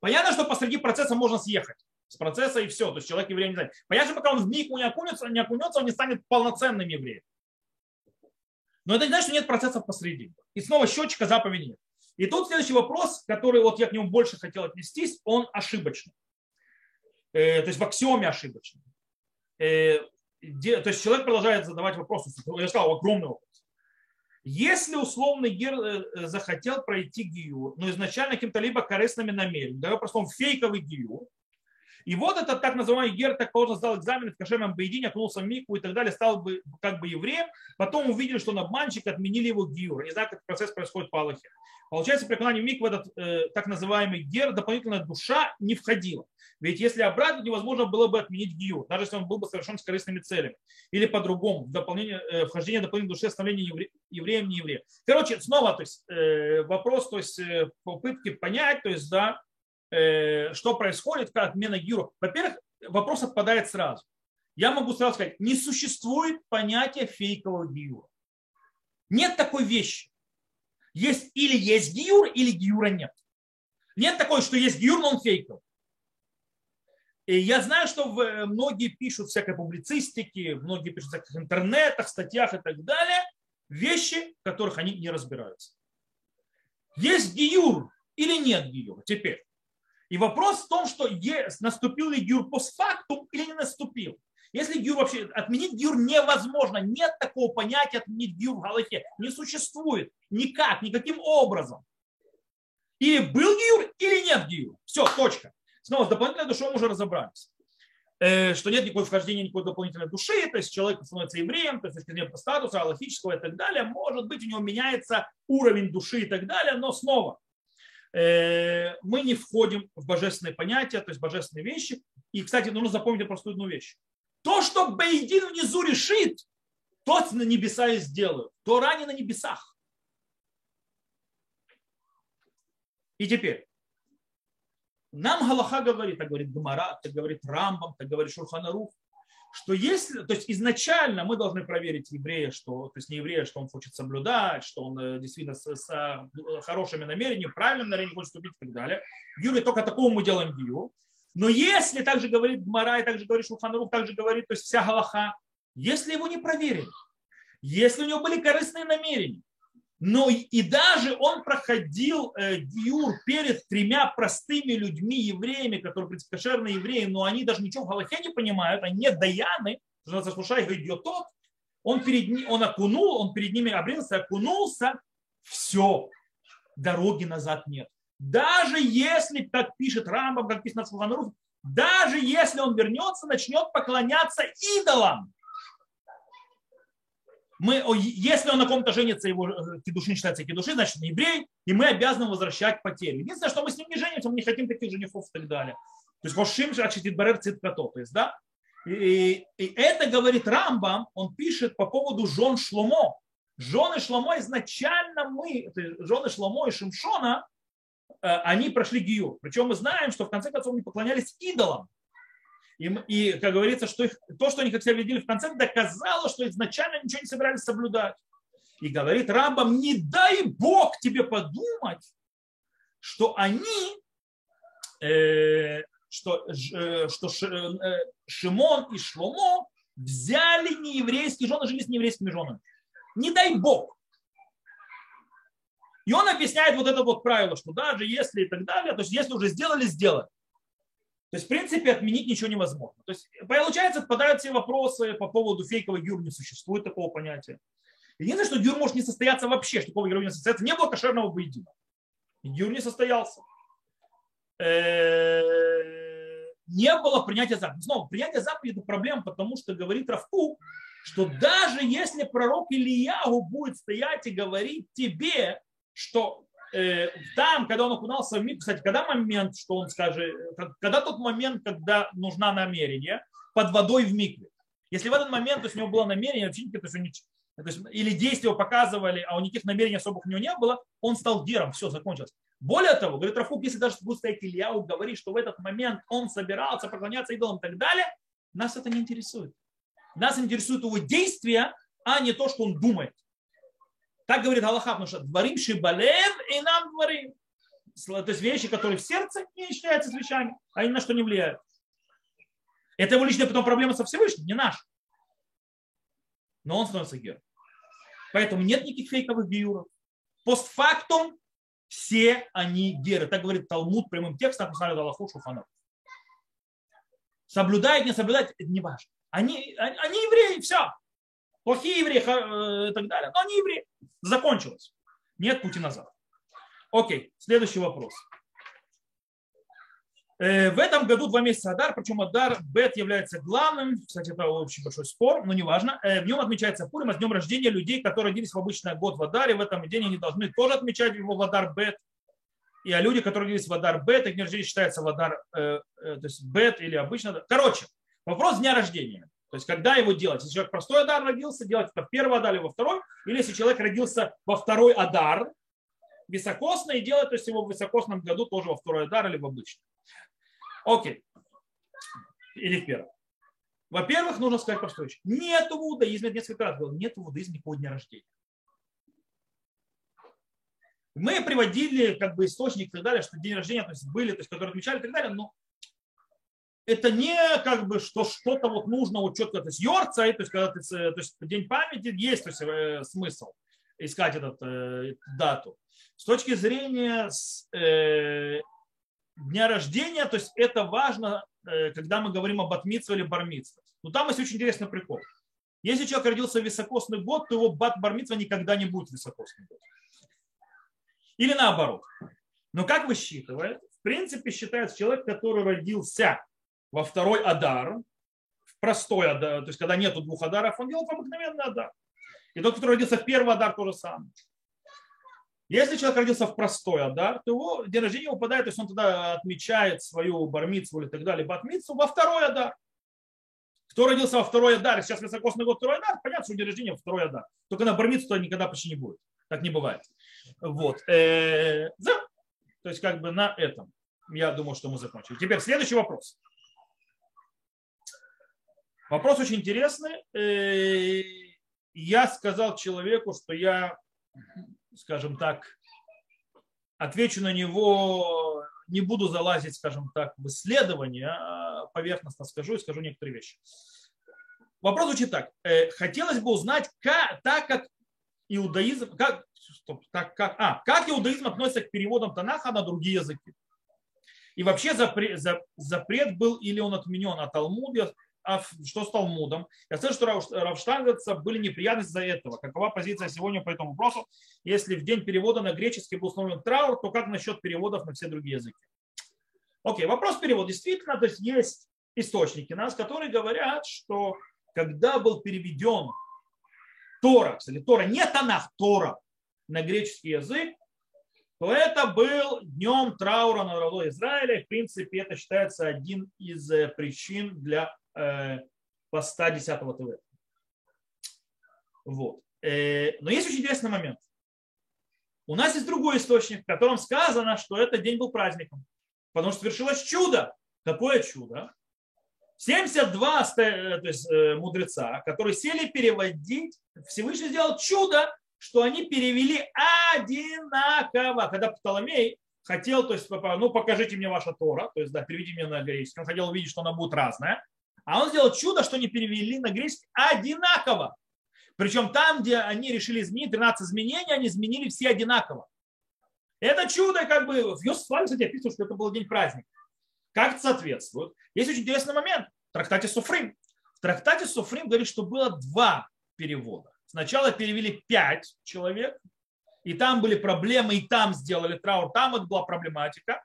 [0.00, 1.78] Понятно, что посреди процесса можно съехать
[2.08, 2.90] с процесса и все.
[2.90, 3.72] То есть человек еврей не знает.
[3.88, 7.22] Понятно, пока он в мику не окунется, не окунется, он не станет полноценным евреем.
[8.84, 10.32] Но это не значит, что нет процессов посреди.
[10.54, 11.78] И снова счетчика заповеди нет.
[12.16, 16.14] И тут следующий вопрос, который вот я к нему больше хотел отнестись, он ошибочный.
[17.32, 18.82] Э, то есть в аксиоме ошибочный.
[19.58, 19.98] Э,
[20.40, 22.30] где, то есть человек продолжает задавать вопросы.
[22.58, 23.45] Я сказал, огромный вопрос.
[24.48, 30.18] Если условный гер э, захотел пройти гию, но изначально каким-то либо корыстными намерениями, давай просто
[30.18, 31.26] он фейковый гию,
[32.06, 35.46] И вот этот так называемый гер, так положено, сдал экзамен в кошерном боедине, окунулся в
[35.46, 37.46] мику и так далее, стал бы как бы евреем.
[37.76, 40.04] Потом увидели, что он обманщик, отменили его гиур.
[40.04, 41.48] Не знаю, как процесс происходит по Аллахе.
[41.90, 46.24] Получается, при в мик в этот э, так называемый гер дополнительная душа не входила.
[46.60, 49.82] Ведь если обратно, невозможно было бы отменить гиур, даже если он был бы совершен с
[49.82, 50.56] корыстными целями.
[50.90, 54.80] Или по-другому, дополнение, э, вхождение дополнительной души, становление евре, евреем, не евреем.
[55.06, 59.40] Короче, снова то есть, э, вопрос, то есть э, попытки понять, то есть, да,
[59.88, 62.14] что происходит, как отмена гиру.
[62.20, 64.04] Во-первых, вопрос отпадает сразу.
[64.56, 68.08] Я могу сразу сказать, не существует понятия фейкового гиюра.
[69.10, 70.10] Нет такой вещи.
[70.94, 73.12] Есть или есть гиюр, или гиюра нет.
[73.96, 75.62] Нет такой, что есть гиюр, но он фейковый.
[77.26, 78.06] И я знаю, что
[78.46, 83.22] многие пишут всякой публицистики, многие пишут в интернетах, статьях и так далее,
[83.68, 85.72] вещи, в которых они не разбираются.
[86.96, 89.02] Есть гиюр или нет гиюра?
[89.02, 89.44] Теперь,
[90.08, 91.08] и вопрос в том, что
[91.60, 94.18] наступил ли гюр постфактум или не наступил.
[94.52, 100.10] Если гюр вообще, отменить гюр невозможно, нет такого понятия отменить гюр в Галахе, не существует
[100.30, 101.84] никак, никаким образом.
[102.98, 104.76] Или был гюр, или нет гюр.
[104.84, 105.52] Все, точка.
[105.82, 107.50] Снова с дополнительной душой мы уже разобрались
[108.18, 111.98] э, что нет никакого вхождения никакой дополнительной души, то есть человек становится евреем, то есть
[111.98, 116.20] с точки зрения статуса, аллахического и так далее, может быть, у него меняется уровень души
[116.22, 117.38] и так далее, но снова
[118.16, 122.02] мы не входим в божественные понятия, то есть божественные вещи.
[122.32, 123.96] И, кстати, нужно запомнить простую одну вещь.
[124.40, 126.38] То, что Бейдин внизу решит,
[127.04, 128.52] тот на небеса и сделают.
[128.62, 129.76] То ранее на небесах.
[133.18, 133.66] И теперь,
[135.12, 138.92] нам Галаха говорит, так говорит Гамара, так говорит Рамбам, так говорит Шурханарух,
[139.56, 143.60] что если, то есть изначально мы должны проверить еврея, что, то есть не еврея, что
[143.60, 148.26] он хочет соблюдать, что он э, действительно с, с э, хорошими намерениями, правильным намерением хочет
[148.26, 149.00] вступить и так далее.
[149.40, 150.90] Гиюр, только такому мы делаем гиюр.
[151.34, 155.34] Но если также говорит Мара, и также говорит Шуханарух, также говорит, то есть вся Галаха,
[155.74, 156.88] если его не проверили,
[157.62, 159.40] если у него были корыстные намерения,
[159.98, 167.06] но и даже он проходил э, гиюр перед тремя простыми людьми, евреями, которые, кошерные евреи,
[167.06, 171.02] но они даже ничего в Галахе не понимают, они не даяны, что называется, слушай, идет
[171.02, 171.24] тот,
[171.82, 175.00] он, перед ним, он окунул, он перед ними обрился, окунулся,
[175.42, 176.10] все,
[176.76, 177.88] дороги назад нет.
[178.18, 181.32] Даже если, как пишет Рамбам, как пишет Нацлуханрух,
[181.62, 184.44] даже если он вернется, начнет поклоняться
[184.78, 185.32] идолам,
[187.58, 191.46] мы, если он на ком-то женится, его э, кедуши не считается кедуши, значит он еврей,
[191.64, 193.18] и мы обязаны возвращать потери.
[193.18, 195.74] Единственное, что мы с ним не женимся, мы не хотим таких женихов и так далее.
[196.22, 197.82] То есть Хошим значит Барер Циткато.
[197.88, 198.36] То есть, да?
[198.86, 203.18] И, и это говорит Рамбам, он пишет по поводу жен Шломо.
[203.58, 207.46] Жены Шломо изначально мы, жены Шломо и Шимшона,
[208.22, 209.38] э, они прошли гию.
[209.40, 211.88] Причем мы знаем, что в конце концов они поклонялись идолам.
[212.78, 216.28] И, и как говорится, что их, то, что они как себя видели в конце, доказало,
[216.28, 218.14] что изначально ничего не собирались соблюдать.
[218.80, 222.04] И говорит рабам, не дай Бог тебе подумать,
[223.00, 223.62] что они,
[225.00, 227.94] э, что, э, что э,
[228.26, 232.58] Шимон и Шломо взяли нееврейские жены, жили с нееврейскими женами.
[233.14, 233.96] Не дай Бог.
[236.04, 239.12] И он объясняет вот это вот правило, что даже если и так далее, то есть
[239.12, 240.28] если уже сделали, сделали.
[241.30, 243.02] То есть, в принципе, отменить ничего невозможно.
[243.04, 247.58] То есть, получается, отпадают все вопросы по поводу фейкового гюр, не существует такого понятия.
[248.18, 250.64] Единственное, что гюр может не состояться вообще, что такого гюр не состояться.
[250.64, 251.72] Не было кошерного поединка.
[252.42, 253.40] Гюр не состоялся.
[254.58, 255.42] Э,
[256.66, 257.84] не было принятия заповеди.
[257.84, 260.58] Снова, принятие заповеди– это проблема, потому что говорит Равку,
[261.04, 265.60] что даже если пророк Ильягу будет стоять и говорить тебе,
[265.92, 270.34] что там, когда он окунался в миг, кстати, когда момент, что он скажет,
[270.80, 273.24] когда тот момент, когда нужна намерение,
[273.54, 274.48] под водой в микве.
[274.90, 277.24] Если в этот момент то есть, у него было намерение, вообще, то есть,
[277.56, 281.16] то есть, или действия показывали, а у никаких намерений особых у него не было, он
[281.16, 282.34] стал гером, все, закончилось.
[282.60, 286.28] Более того, говорит Рафук, если даже будет стоять Ильяу, говорит, что в этот момент он
[286.28, 288.06] собирался поклоняться идолам и так далее,
[288.54, 289.52] нас это не интересует.
[290.14, 291.74] Нас интересует его действия,
[292.04, 293.12] а не то, что он думает.
[294.26, 297.32] Так говорит Аллаха, потому что дворим шибалев и нам дворим.
[298.06, 301.22] То есть вещи, которые в сердце не считаются с вещами, а ни на что не
[301.22, 301.60] влияют.
[302.98, 304.76] Это его личная потом проблема со Всевышним, не наш.
[306.64, 307.40] Но он становится героем.
[308.32, 309.86] Поэтому нет никаких фейковых геюров.
[310.44, 311.38] Постфактум
[311.86, 313.28] все они геры.
[313.28, 315.64] Так говорит Талмуд прямым текстом, написали Аллаху Шуфанов.
[317.46, 319.08] Соблюдает, не соблюдает, это не важно.
[319.30, 320.90] Они, они, они евреи, все
[321.66, 323.84] плохие евреи э, и так далее, но они евреи.
[324.22, 324.94] Закончилось.
[325.36, 326.08] Нет пути назад.
[326.92, 328.14] Окей, следующий вопрос.
[330.38, 334.84] Э, в этом году два месяца Адар, причем Адар Бет является главным, кстати, это очень
[334.84, 335.98] большой спор, но неважно.
[336.04, 339.18] Э, в нем отмечается Пурим, а с днем рождения людей, которые родились в обычный год
[339.18, 341.96] в Адаре, в этом день они должны тоже отмечать его в Адар Бет.
[342.84, 345.80] И а люди, которые родились в Адар Бет, их день рождения считается в Адар, э,
[346.00, 347.44] э, то есть Бет или обычно.
[347.48, 347.86] Короче,
[348.24, 349.28] вопрос дня рождения.
[349.50, 350.42] То есть когда его делать?
[350.42, 353.52] Если человек простой Адар родился, делать это в первый Адар или во второй, или если
[353.52, 355.52] человек родился во второй Адар,
[356.28, 359.46] високосно и делать, то есть его в високосном году тоже во второй Адар или в
[359.46, 359.82] обычном.
[360.84, 361.22] Окей.
[362.56, 363.08] Или в первом.
[363.90, 365.20] Во-первых, нужно сказать простую вещь.
[365.22, 368.24] Нет в иудаизме, несколько раз говорил, нет в иудаизме никакого дня рождения.
[371.14, 374.38] Мы приводили как бы источник и так далее, что день рождения то есть были, то
[374.38, 375.52] есть, которые отмечали и так далее, но
[376.86, 380.50] это не как бы что что-то вот нужно вот четко, то есть йорца, то есть
[380.50, 383.52] когда ты, то есть день памяти есть то есть, э, смысл
[383.98, 385.78] искать этот э, дату.
[386.16, 387.28] С точки зрения
[387.72, 388.60] э,
[389.36, 393.82] дня рождения, то есть это важно, э, когда мы говорим об атмитсве или бармитсве.
[394.02, 395.20] Но там есть очень интересный прикол.
[395.82, 399.78] Если человек родился в високосный год, то его бат бармитсва никогда не будет високосный год.
[401.36, 402.02] Или наоборот.
[402.72, 403.80] Но как высчитывает?
[403.98, 406.40] В принципе, считается человек, который родился
[406.92, 407.98] во второй адар,
[408.64, 411.92] в простой адар, то есть когда нету двух адаров, он делает обыкновенный адар.
[412.54, 414.30] И тот, который родился в первый адар, то же самое.
[415.68, 419.32] Если человек родился в простой Адар, то его день рождения упадает, то есть он тогда
[419.32, 422.76] отмечает свою бармицу или так далее, батмицу во второй Адар.
[423.88, 427.24] Кто родился во второй Адар, сейчас высокосный год второй Адар, понятно, что день рождения второй
[427.24, 427.46] Адар.
[427.68, 429.18] Только на бармицу то никогда почти не будет.
[429.48, 430.02] Так не бывает.
[430.60, 431.02] Вот.
[431.08, 431.90] Э,
[432.82, 433.92] то есть как бы на этом.
[434.32, 435.36] Я думаю, что мы закончили.
[435.38, 436.38] Теперь следующий вопрос.
[439.10, 440.24] Вопрос очень интересный.
[440.34, 441.22] Э,
[441.94, 443.96] я сказал человеку, что я
[444.96, 445.64] скажем так,
[446.98, 453.00] отвечу на него, не буду залазить, скажем так, в исследование, а поверхностно скажу и скажу
[453.00, 453.58] некоторые вещи.
[454.82, 455.50] Вопрос звучит так.
[455.64, 457.88] Э, хотелось бы узнать, как, так как
[458.48, 463.54] иудаизм, как, стоп, так, как, а, как иудаизм относится к переводам Танаха на другие языки.
[464.54, 465.40] И вообще запрет,
[465.76, 468.14] запрет был или он отменен от Талмуда,
[468.46, 469.66] а что с Талмудом.
[469.90, 472.56] Я слышу, что Равштангеца были неприятности за этого.
[472.58, 474.28] Какова позиция сегодня по этому вопросу?
[474.62, 478.28] Если в день перевода на греческий был установлен траур, то как насчет переводов на все
[478.28, 478.78] другие языки?
[479.82, 480.68] Окей, вопрос перевода.
[480.68, 484.36] Действительно, то есть есть источники нас, которые говорят, что
[484.74, 486.08] когда был переведен
[487.20, 489.18] Тора, кстати, Тора, не Танах, Тора
[489.68, 490.76] на греческий язык,
[491.58, 494.62] то это был днем траура на народу Израиля.
[494.62, 498.60] В принципе, это считается один из э, причин для Э,
[499.10, 500.18] поста 10 ТВ.
[502.04, 502.40] Вот.
[502.62, 504.18] Э, но есть очень интересный момент.
[505.46, 508.84] У нас есть другой источник, в котором сказано, что этот день был праздником.
[509.32, 510.54] Потому что свершилось чудо.
[510.84, 511.72] Какое чудо?
[512.56, 519.62] 72 э, то есть, мудреца, которые сели переводить, Всевышний сделал чудо, что они перевели
[520.14, 521.48] одинаково.
[521.48, 525.66] Когда Птоломей хотел, то есть, ну, покажите мне ваша Тора, то есть, да, переведи мне
[525.66, 526.20] на греческий.
[526.20, 527.62] Он хотел увидеть, что она будет разная.
[528.06, 531.14] А он сделал чудо, что не перевели на греческий одинаково.
[531.74, 535.66] Причем там, где они решили изменить 13 изменений, они изменили все одинаково.
[536.60, 539.68] Это чудо, как бы, в Йосиф кстати, описывает, что это был день праздника.
[540.32, 541.32] Как это соответствует?
[541.54, 543.54] Есть очень интересный момент в трактате Суфрим.
[543.96, 546.90] В трактате Суфрим говорит, что было два перевода.
[547.06, 549.18] Сначала перевели пять человек,
[549.82, 553.42] и там были проблемы, и там сделали траур, там это была проблематика.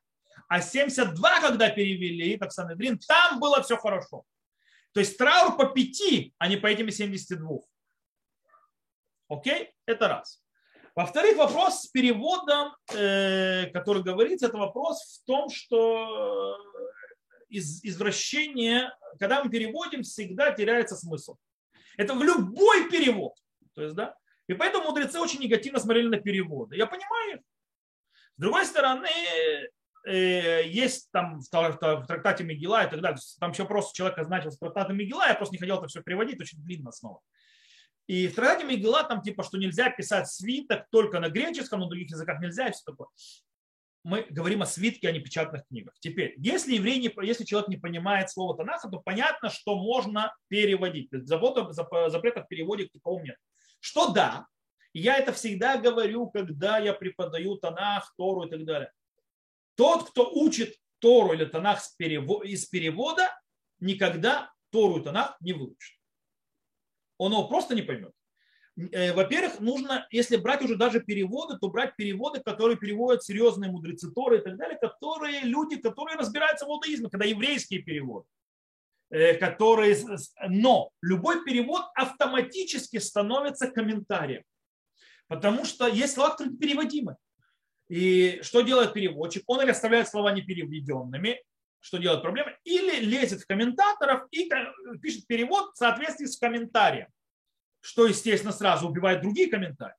[0.48, 4.24] А 72, когда перевели, как Санедрин, там было все хорошо.
[4.94, 7.60] То есть траур по пяти, а не по этим 72.
[9.30, 9.74] Окей?
[9.86, 10.44] Это раз.
[10.94, 16.58] Во-вторых, вопрос с переводом, э, который говорится, это вопрос в том, что
[17.48, 21.38] из, извращение, когда мы переводим, всегда теряется смысл.
[21.98, 23.34] Это в любой перевод.
[23.74, 24.16] То есть, да?
[24.48, 26.76] И поэтому мудрецы очень негативно смотрели на переводы.
[26.76, 27.42] Я понимаю их.
[28.36, 29.68] С другой стороны, Э,
[30.06, 33.20] есть там в, трактате Мигила и так далее.
[33.40, 36.40] Там еще просто человек значился в трактате Мигила, я просто не хотел это все переводить,
[36.42, 37.20] очень длинно снова.
[38.08, 42.10] И в трактате Мигила там типа, что нельзя писать свиток только на греческом, на других
[42.10, 43.08] языках нельзя и все такое.
[44.04, 45.94] Мы говорим о свитке, а не печатных книгах.
[46.00, 51.10] Теперь, если еврей не, если человек не понимает слово Танаха, то понятно, что можно переводить.
[51.12, 53.36] Запрета в переводе такого нет.
[53.80, 54.48] Что да,
[54.94, 58.92] я это всегда говорю, когда я преподаю Танах, Тору и так далее
[59.76, 63.30] тот, кто учит Тору или Танах из перевода,
[63.80, 65.98] никогда Тору и Танах не выучит.
[67.18, 68.12] Он его просто не поймет.
[68.92, 74.12] Э, во-первых, нужно, если брать уже даже переводы, то брать переводы, которые переводят серьезные мудрецы
[74.12, 78.28] Торы и так далее, которые люди, которые разбираются в иудаизме, когда еврейские переводы.
[79.12, 79.98] Э, которые,
[80.48, 84.44] но любой перевод автоматически становится комментарием,
[85.28, 87.18] потому что есть слова, которые.
[87.92, 89.44] И что делает переводчик?
[89.48, 91.44] Он или оставляет слова непереведенными,
[91.82, 94.50] что делает проблема, или лезет в комментаторов и
[95.02, 97.08] пишет перевод в соответствии с комментарием,
[97.82, 99.98] что, естественно, сразу убивает другие комментарии.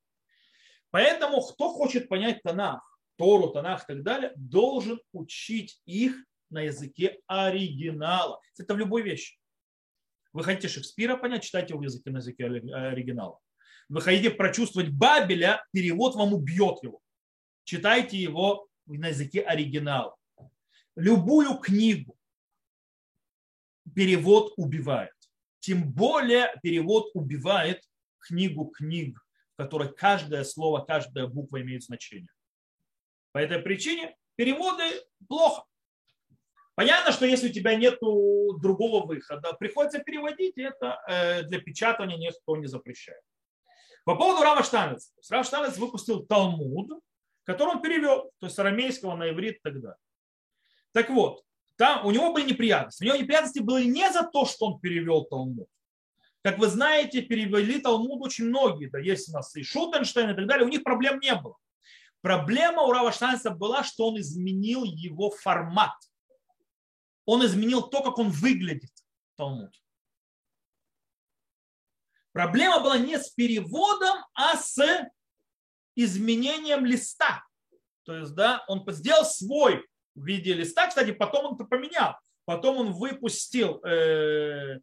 [0.90, 2.80] Поэтому, кто хочет понять Танах,
[3.16, 6.16] Тору, Танах и так далее, должен учить их
[6.48, 8.40] на языке оригинала.
[8.58, 9.36] Это в любой вещи.
[10.32, 13.38] Вы хотите Шекспира понять, читайте его языке на языке оригинала.
[13.90, 17.02] Вы хотите прочувствовать Бабеля, перевод вам убьет его.
[17.64, 20.16] Читайте его на языке оригинала.
[20.96, 22.16] Любую книгу
[23.94, 25.14] перевод убивает.
[25.60, 27.82] Тем более перевод убивает
[28.18, 32.28] книгу книг, в которой каждое слово, каждая буква имеет значение.
[33.32, 34.84] По этой причине переводы
[35.28, 35.64] плохо.
[36.74, 42.16] Понятно, что если у тебя нет другого выхода, приходится переводить, и это э, для печатания
[42.16, 43.20] никто не запрещает.
[44.04, 45.12] По поводу Рава Штанец.
[45.30, 47.02] Рав Штанец выпустил Талмуд,
[47.44, 49.70] который он перевел, то есть с арамейского на иврит и
[50.92, 51.42] так вот,
[51.76, 53.02] там у него были неприятности.
[53.02, 55.68] У него неприятности были не за то, что он перевел Талмуд.
[56.42, 58.88] Как вы знаете, перевели Талмуд очень многие.
[58.88, 60.66] Да, есть у нас и Шутенштейн и так далее.
[60.66, 61.56] У них проблем не было.
[62.20, 65.94] Проблема у Рава Штанца была, что он изменил его формат–
[67.24, 68.92] он изменил то, как он выглядит,
[69.36, 69.74] Талмуд.
[72.32, 74.78] Проблема была не с переводом, а с
[75.96, 77.44] изменением листа.
[78.04, 79.84] То есть, да, он сделал свой
[80.14, 80.88] в виде листа.
[80.88, 82.16] Кстати, потом он это поменял.
[82.44, 84.80] Потом он выпустил э,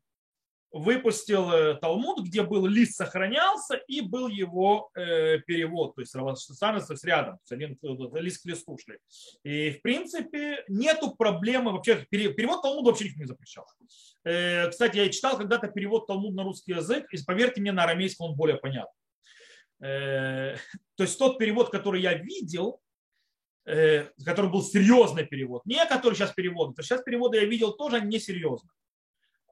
[0.71, 6.95] выпустил э, Талмуд, где был лист сохранялся и был его э, перевод, то есть становится
[7.03, 8.97] рядом, один э, лист к листу шли.
[9.43, 13.65] И в принципе нету проблемы вообще, перевод Талмуда вообще никто не запрещал.
[14.23, 18.35] Кстати, я читал когда-то перевод Талмуд на русский язык, и поверьте мне, на арамейском он
[18.35, 18.91] более понятен.
[19.79, 20.57] То
[20.97, 22.81] есть тот перевод, который я видел,
[23.65, 28.69] который был серьезный перевод, не который сейчас перевод, то сейчас переводы я видел тоже несерьезно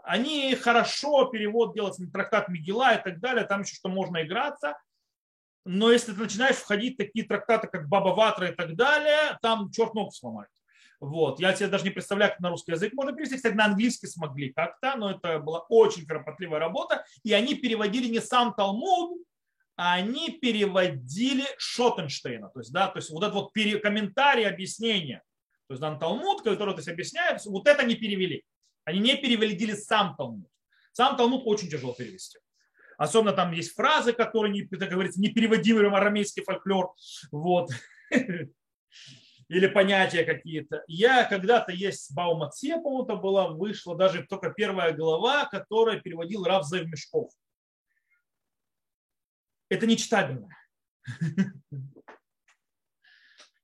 [0.07, 4.77] они хорошо перевод делать на трактат Мигела и так далее, там еще что можно играться.
[5.65, 9.69] Но если ты начинаешь входить в такие трактаты, как Баба Ватра и так далее, там
[9.69, 10.49] черт ногу сломает.
[11.01, 11.41] Вот.
[11.41, 13.35] Я себе даже не представляю, как на русский язык можно перевести.
[13.35, 17.03] Кстати, на английский смогли как-то, но это была очень кропотливая работа.
[17.23, 19.21] И они переводили не сам Талмуд,
[19.77, 22.49] они переводили Шотенштейна.
[22.49, 25.21] То есть, да, то есть вот этот вот комментарий, объяснение.
[25.67, 28.43] То есть дан Талмуд, который то есть, объясняет, вот это не перевели.
[28.85, 30.49] Они не перевели сам Талмуд.
[30.93, 32.39] Сам Талмуд очень тяжело перевести.
[32.97, 36.93] Особенно там есть фразы, которые, не, как говорится, непереводимый в арамейский фольклор.
[37.31, 37.69] Вот.
[39.49, 40.83] Или понятия какие-то.
[40.87, 47.31] Я когда-то есть Бауматсе, по-моему, была, вышла даже только первая глава, которая переводил Рав Мешков.
[49.69, 50.49] Это нечитабельно.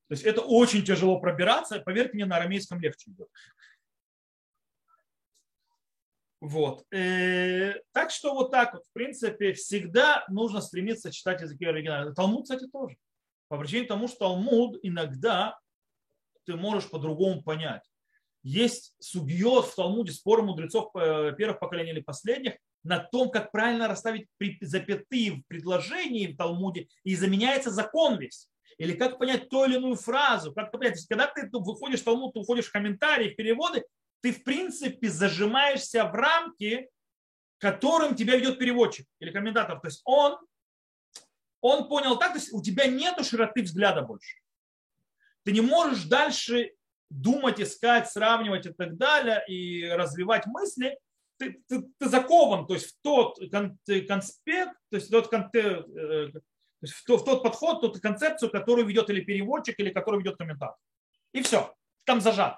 [0.08, 1.80] То есть это очень тяжело пробираться.
[1.80, 3.30] Поверьте мне, на арамейском легче идет.
[6.39, 6.86] Вот.
[6.93, 12.14] Э, так что вот так вот, в принципе, всегда нужно стремиться читать языки оригинала.
[12.14, 12.97] Талмуд, кстати, тоже.
[13.47, 15.58] По причине тому, что Талмуд иногда
[16.45, 17.89] ты можешь по-другому понять.
[18.43, 23.88] Есть субьет в Талмуде, споры мудрецов э, первых поколений или последних, на том, как правильно
[23.88, 24.28] расставить
[24.62, 28.50] запятые в предложении в Талмуде, и заменяется закон весь.
[28.78, 30.54] Или как понять ту или иную фразу.
[30.54, 33.84] Как понять, когда ты выходишь в Талмуд, ты уходишь в комментарии, в переводы,
[34.22, 36.90] ты в принципе зажимаешься в рамки,
[37.58, 39.80] которым тебя ведет переводчик или комментатор.
[39.80, 40.38] То есть он,
[41.62, 44.40] он понял так, то есть у тебя нет широты взгляда больше.
[45.44, 46.74] Ты не можешь дальше
[47.10, 50.98] думать, искать, сравнивать и так далее, и развивать мысли,
[51.44, 56.32] ты, ты, ты закован, то есть в тот конспект, то есть в тот, э,
[56.82, 60.38] есть в тот, в тот подход, тот концепцию, которую ведет или переводчик, или которую ведет
[60.38, 60.78] комментатор.
[61.34, 61.74] И все,
[62.06, 62.58] там зажат.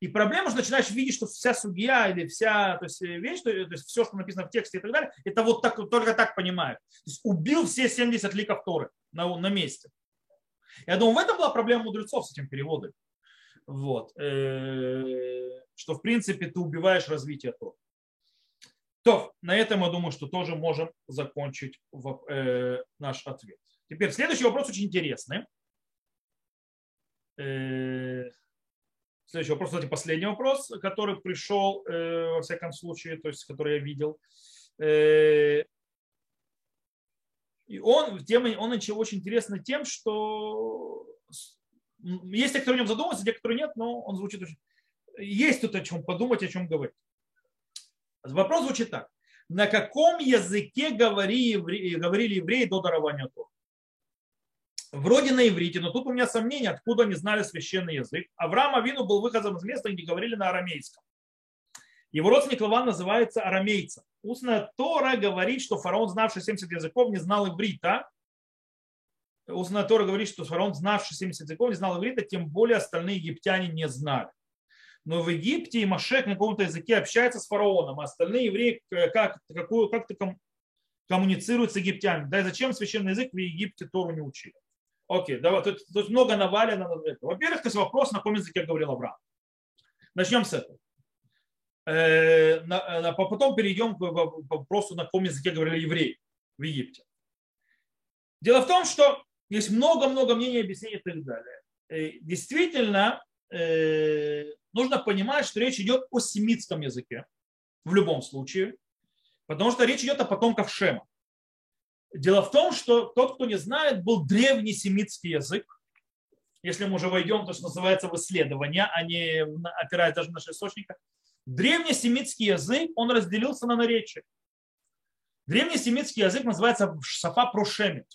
[0.00, 3.50] И проблема, что начинаешь видеть, что вся судья или вся то есть, э, вещь, то,
[3.50, 6.78] есть все, что написано в тексте и так далее, это вот так, только так понимают.
[7.04, 9.88] То есть убил все 70 ликов Торы на, на месте.
[10.86, 12.92] Я думаю, в этом была проблема мудрецов с этим переводом.
[13.66, 14.12] Вот.
[14.18, 17.76] Э, что, в принципе, ты убиваешь развитие Торы.
[19.06, 21.80] То, на этом я думаю, что тоже можем закончить
[22.28, 23.56] э, наш ответ.
[23.88, 25.46] Теперь следующий вопрос очень интересный.
[27.36, 28.32] Следующий
[29.52, 34.18] вопрос, кстати, последний вопрос, который пришел, э, во всяком случае, то есть, который я видел.
[34.80, 35.62] Э,
[37.68, 41.06] И он, тема, он очень интересный тем, что
[42.00, 44.58] есть те, кто о нем задумывается, те, кто нет, но он звучит очень...
[45.16, 46.96] Есть тут о чем подумать, о чем говорить.
[48.32, 49.08] Вопрос звучит так.
[49.48, 53.48] На каком языке говорили, евреи до дарования Тора?
[54.92, 58.28] Вроде на иврите, но тут у меня сомнения, откуда они знали священный язык.
[58.36, 61.02] Авраам Авину был выходом из места, где говорили на арамейском.
[62.12, 64.04] Его родственник Лаван называется арамейцем.
[64.22, 68.08] Устная Тора говорит, что фараон, знавший 70 языков, не знал иврита.
[69.46, 73.68] Устная Тора говорит, что фараон, знавший 70 языков, не знал иврита, тем более остальные египтяне
[73.68, 74.30] не знали.
[75.06, 78.82] Но в Египте и Машек на каком-то языке общается с фараоном, а остальные евреи
[79.12, 80.16] как, какую, как-то
[81.08, 82.28] коммуницируют с египтянами.
[82.28, 84.54] Да и зачем священный язык в Египте Тору не учили?
[85.06, 86.88] Окей, давай, тут, тут много навалено.
[87.20, 89.16] Во-первых, то есть вопрос, на каком языке говорил Авраам.
[90.16, 90.76] Начнем с этого.
[91.86, 96.18] Э, э, потом перейдем к вопросу, на каком языке говорили евреи
[96.58, 97.04] в Египте.
[98.42, 101.62] Дело в том, что есть много-много мнений, объяснений и так далее.
[101.90, 103.22] Э, действительно,
[104.76, 107.26] нужно понимать, что речь идет о семитском языке
[107.84, 108.76] в любом случае,
[109.46, 111.04] потому что речь идет о потомках Шема.
[112.14, 115.66] Дело в том, что тот, кто не знает, был древний семитский язык.
[116.62, 119.44] Если мы уже войдем, то, что называется в исследование, а не
[119.80, 120.94] опираясь даже на наши источники,
[121.46, 124.24] Древнесемитский язык, он разделился на наречия.
[125.46, 128.06] Древнесемитский язык называется Шафа Прошемит.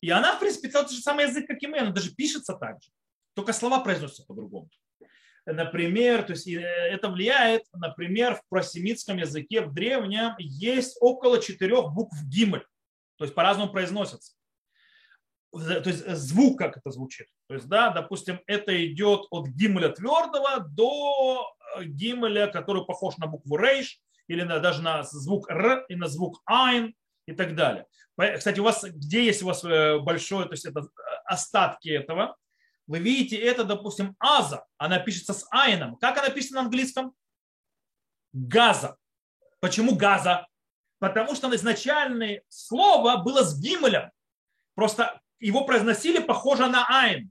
[0.00, 2.82] И она, в принципе, тот же самый язык, как и мы, она даже пишется так
[2.82, 2.90] же.
[3.34, 4.68] Только слова произносятся по-другому.
[5.52, 11.92] Например, то есть э, это влияет, например, в просемитском языке в древнем есть около четырех
[11.92, 12.64] букв гимель.
[13.16, 14.32] То есть по-разному произносятся
[15.52, 17.26] то есть звук, как это звучит.
[17.48, 21.46] То есть, да, допустим, это идет от гиммеля твердого до
[21.76, 26.06] э, гиммеля, который похож на букву рейш, или на, даже на звук р и на
[26.06, 26.94] звук айн
[27.26, 27.86] и так далее.
[28.36, 30.84] Кстати, у вас, где есть у вас э, большое, то есть это э,
[31.24, 32.36] остатки этого,
[32.90, 35.94] вы видите, это, допустим, аза, она пишется с айном.
[35.98, 37.14] Как она пишется на английском?
[38.32, 38.96] Газа.
[39.60, 40.48] Почему газа?
[40.98, 44.10] Потому что изначальное слово было с гимелем.
[44.74, 47.30] Просто его произносили похоже на айн.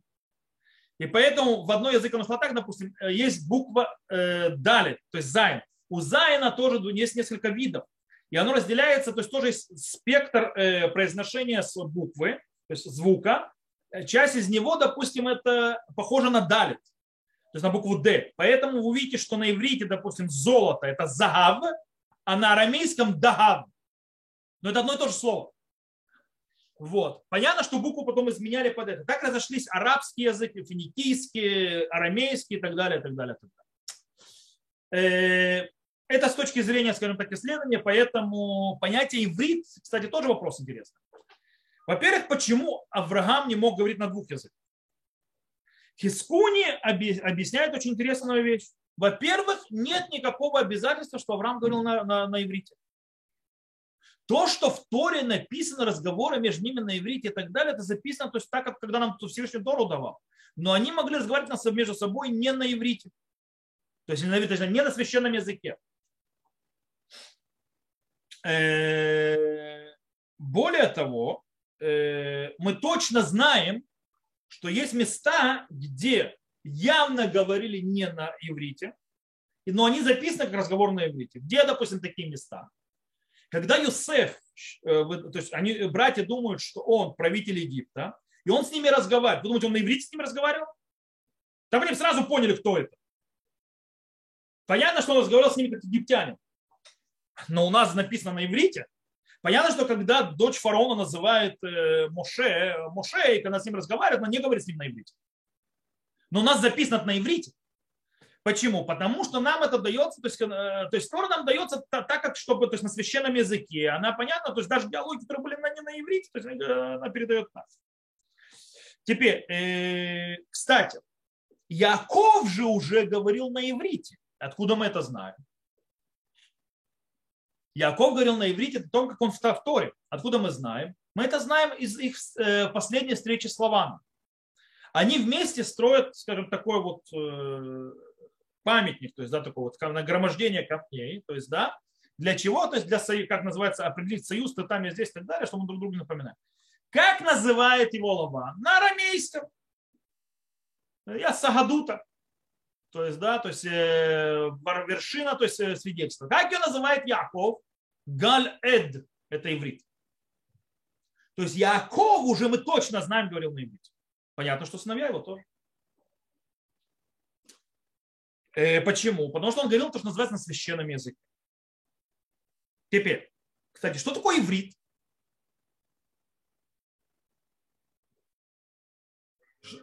[0.97, 5.61] И поэтому в одной языковом так, допустим, э, есть буква э, дали, то есть зайн.
[5.89, 7.83] У зайна тоже есть несколько видов.
[8.29, 12.35] И оно разделяется, то есть тоже есть спектр э, произношения с буквы,
[12.67, 13.51] то есть звука.
[13.91, 16.79] Э, часть из него, допустим, это похоже на далит,
[17.51, 18.31] то есть на букву Д.
[18.35, 21.63] Поэтому вы видите, что на иврите, допустим, золото– это загав,
[22.25, 23.65] а на арамейском– дагав.
[24.61, 25.51] Но это одно и то же слово.
[26.77, 27.23] Вот.
[27.29, 29.03] Понятно, что букву потом изменяли под это.
[29.03, 33.35] Так разошлись арабский язык, финикийский, арамейский и так далее, и так далее.
[33.35, 33.49] И так
[34.91, 35.65] далее.
[35.65, 35.69] Э,
[36.07, 40.99] это с точки зрения, скажем так, исследования, поэтому понятие иврит, кстати, тоже вопрос интересный.
[41.89, 44.55] Во-первых, почему Авраам не мог говорить на двух языках?
[45.99, 48.69] Хискуни объясняет очень интересную вещь.
[48.95, 52.75] Во-первых, нет никакого обязательства, что Авраам говорил на, на, на иврите.
[54.27, 58.29] То, что в Торе написано, разговоры между ними на иврите и так далее, это записано,
[58.29, 60.19] то есть так, как когда нам Всевышний Тору давал.
[60.55, 63.09] Но они могли разговаривать между собой не на иврите.
[64.05, 65.75] То есть не на священном языке.
[68.45, 69.91] Э,
[70.37, 71.43] более того,
[71.79, 73.83] э, мы точно знаем,
[74.47, 78.93] что есть места, где явно говорили не на иврите,
[79.65, 81.39] но они записаны как разговор на иврите.
[81.39, 82.69] Где, допустим, такие места?
[83.49, 84.39] Когда Юсеф,
[84.83, 89.43] э, то есть они, братья думают, что он правитель Египта, и он с ними разговаривает.
[89.43, 90.67] Вы думаете, он на иврите с ними разговаривал?
[91.69, 92.95] Там они сразу поняли, кто это.
[94.65, 96.37] Понятно, что он разговаривал с ними как египтянин.
[97.47, 98.85] Но у нас написано на иврите.
[99.41, 104.29] Понятно, что когда дочь фараона называет э, Моше, Моше, и когда с ним разговаривает, она
[104.29, 105.13] не говорит с ним на иврите.
[106.29, 107.53] Но у нас записано на иврите.
[108.43, 108.85] Почему?
[108.85, 112.35] Потому что нам это дается, то есть, э, то есть Тора нам дается так, как,
[112.35, 113.89] чтобы, то есть на священном языке.
[113.89, 116.95] Она понятна, то есть даже диалоги, которые были на, не на иврите, то есть э,
[116.95, 117.79] она передает нас.
[119.03, 119.45] Теперь,
[120.51, 120.99] кстати,
[121.69, 124.17] Яков же уже говорил на иврите.
[124.37, 125.35] Откуда мы это знаем?
[127.79, 129.93] Яков говорил на иврите о том, как он в Торе.
[130.09, 130.95] Откуда мы знаем?
[131.15, 132.17] Мы это знаем из их
[132.73, 134.01] последней встречи с Лаваном.
[134.91, 137.03] Они вместе строят, скажем, такой вот
[138.63, 141.79] памятник, то есть, да, такое вот нагромождение камней, то есть, да,
[142.17, 142.67] для чего?
[142.67, 145.63] То есть для, как называется, определить союз, ты там и здесь и так далее, чтобы
[145.63, 146.35] мы друг другу напоминаем.
[146.89, 148.59] Как называет его Лаван?
[148.59, 149.47] На арамейском.
[151.07, 152.03] Я Сагадута.
[152.91, 154.49] То есть, да, то есть э,
[154.87, 156.27] вершина, то есть э, свидетельство.
[156.27, 157.59] Как ее называет Яков?
[158.15, 159.07] Галь-эд.
[159.29, 159.83] Это иврит.
[161.35, 163.91] То есть Яков уже мы точно знаем, говорил на иврите.
[164.35, 165.43] Понятно, что сыновья его тоже.
[168.53, 169.31] Э, почему?
[169.31, 171.17] Потому что он говорил то, что называется на священном языке.
[172.89, 173.31] Теперь,
[173.71, 174.75] кстати, что такое иврит?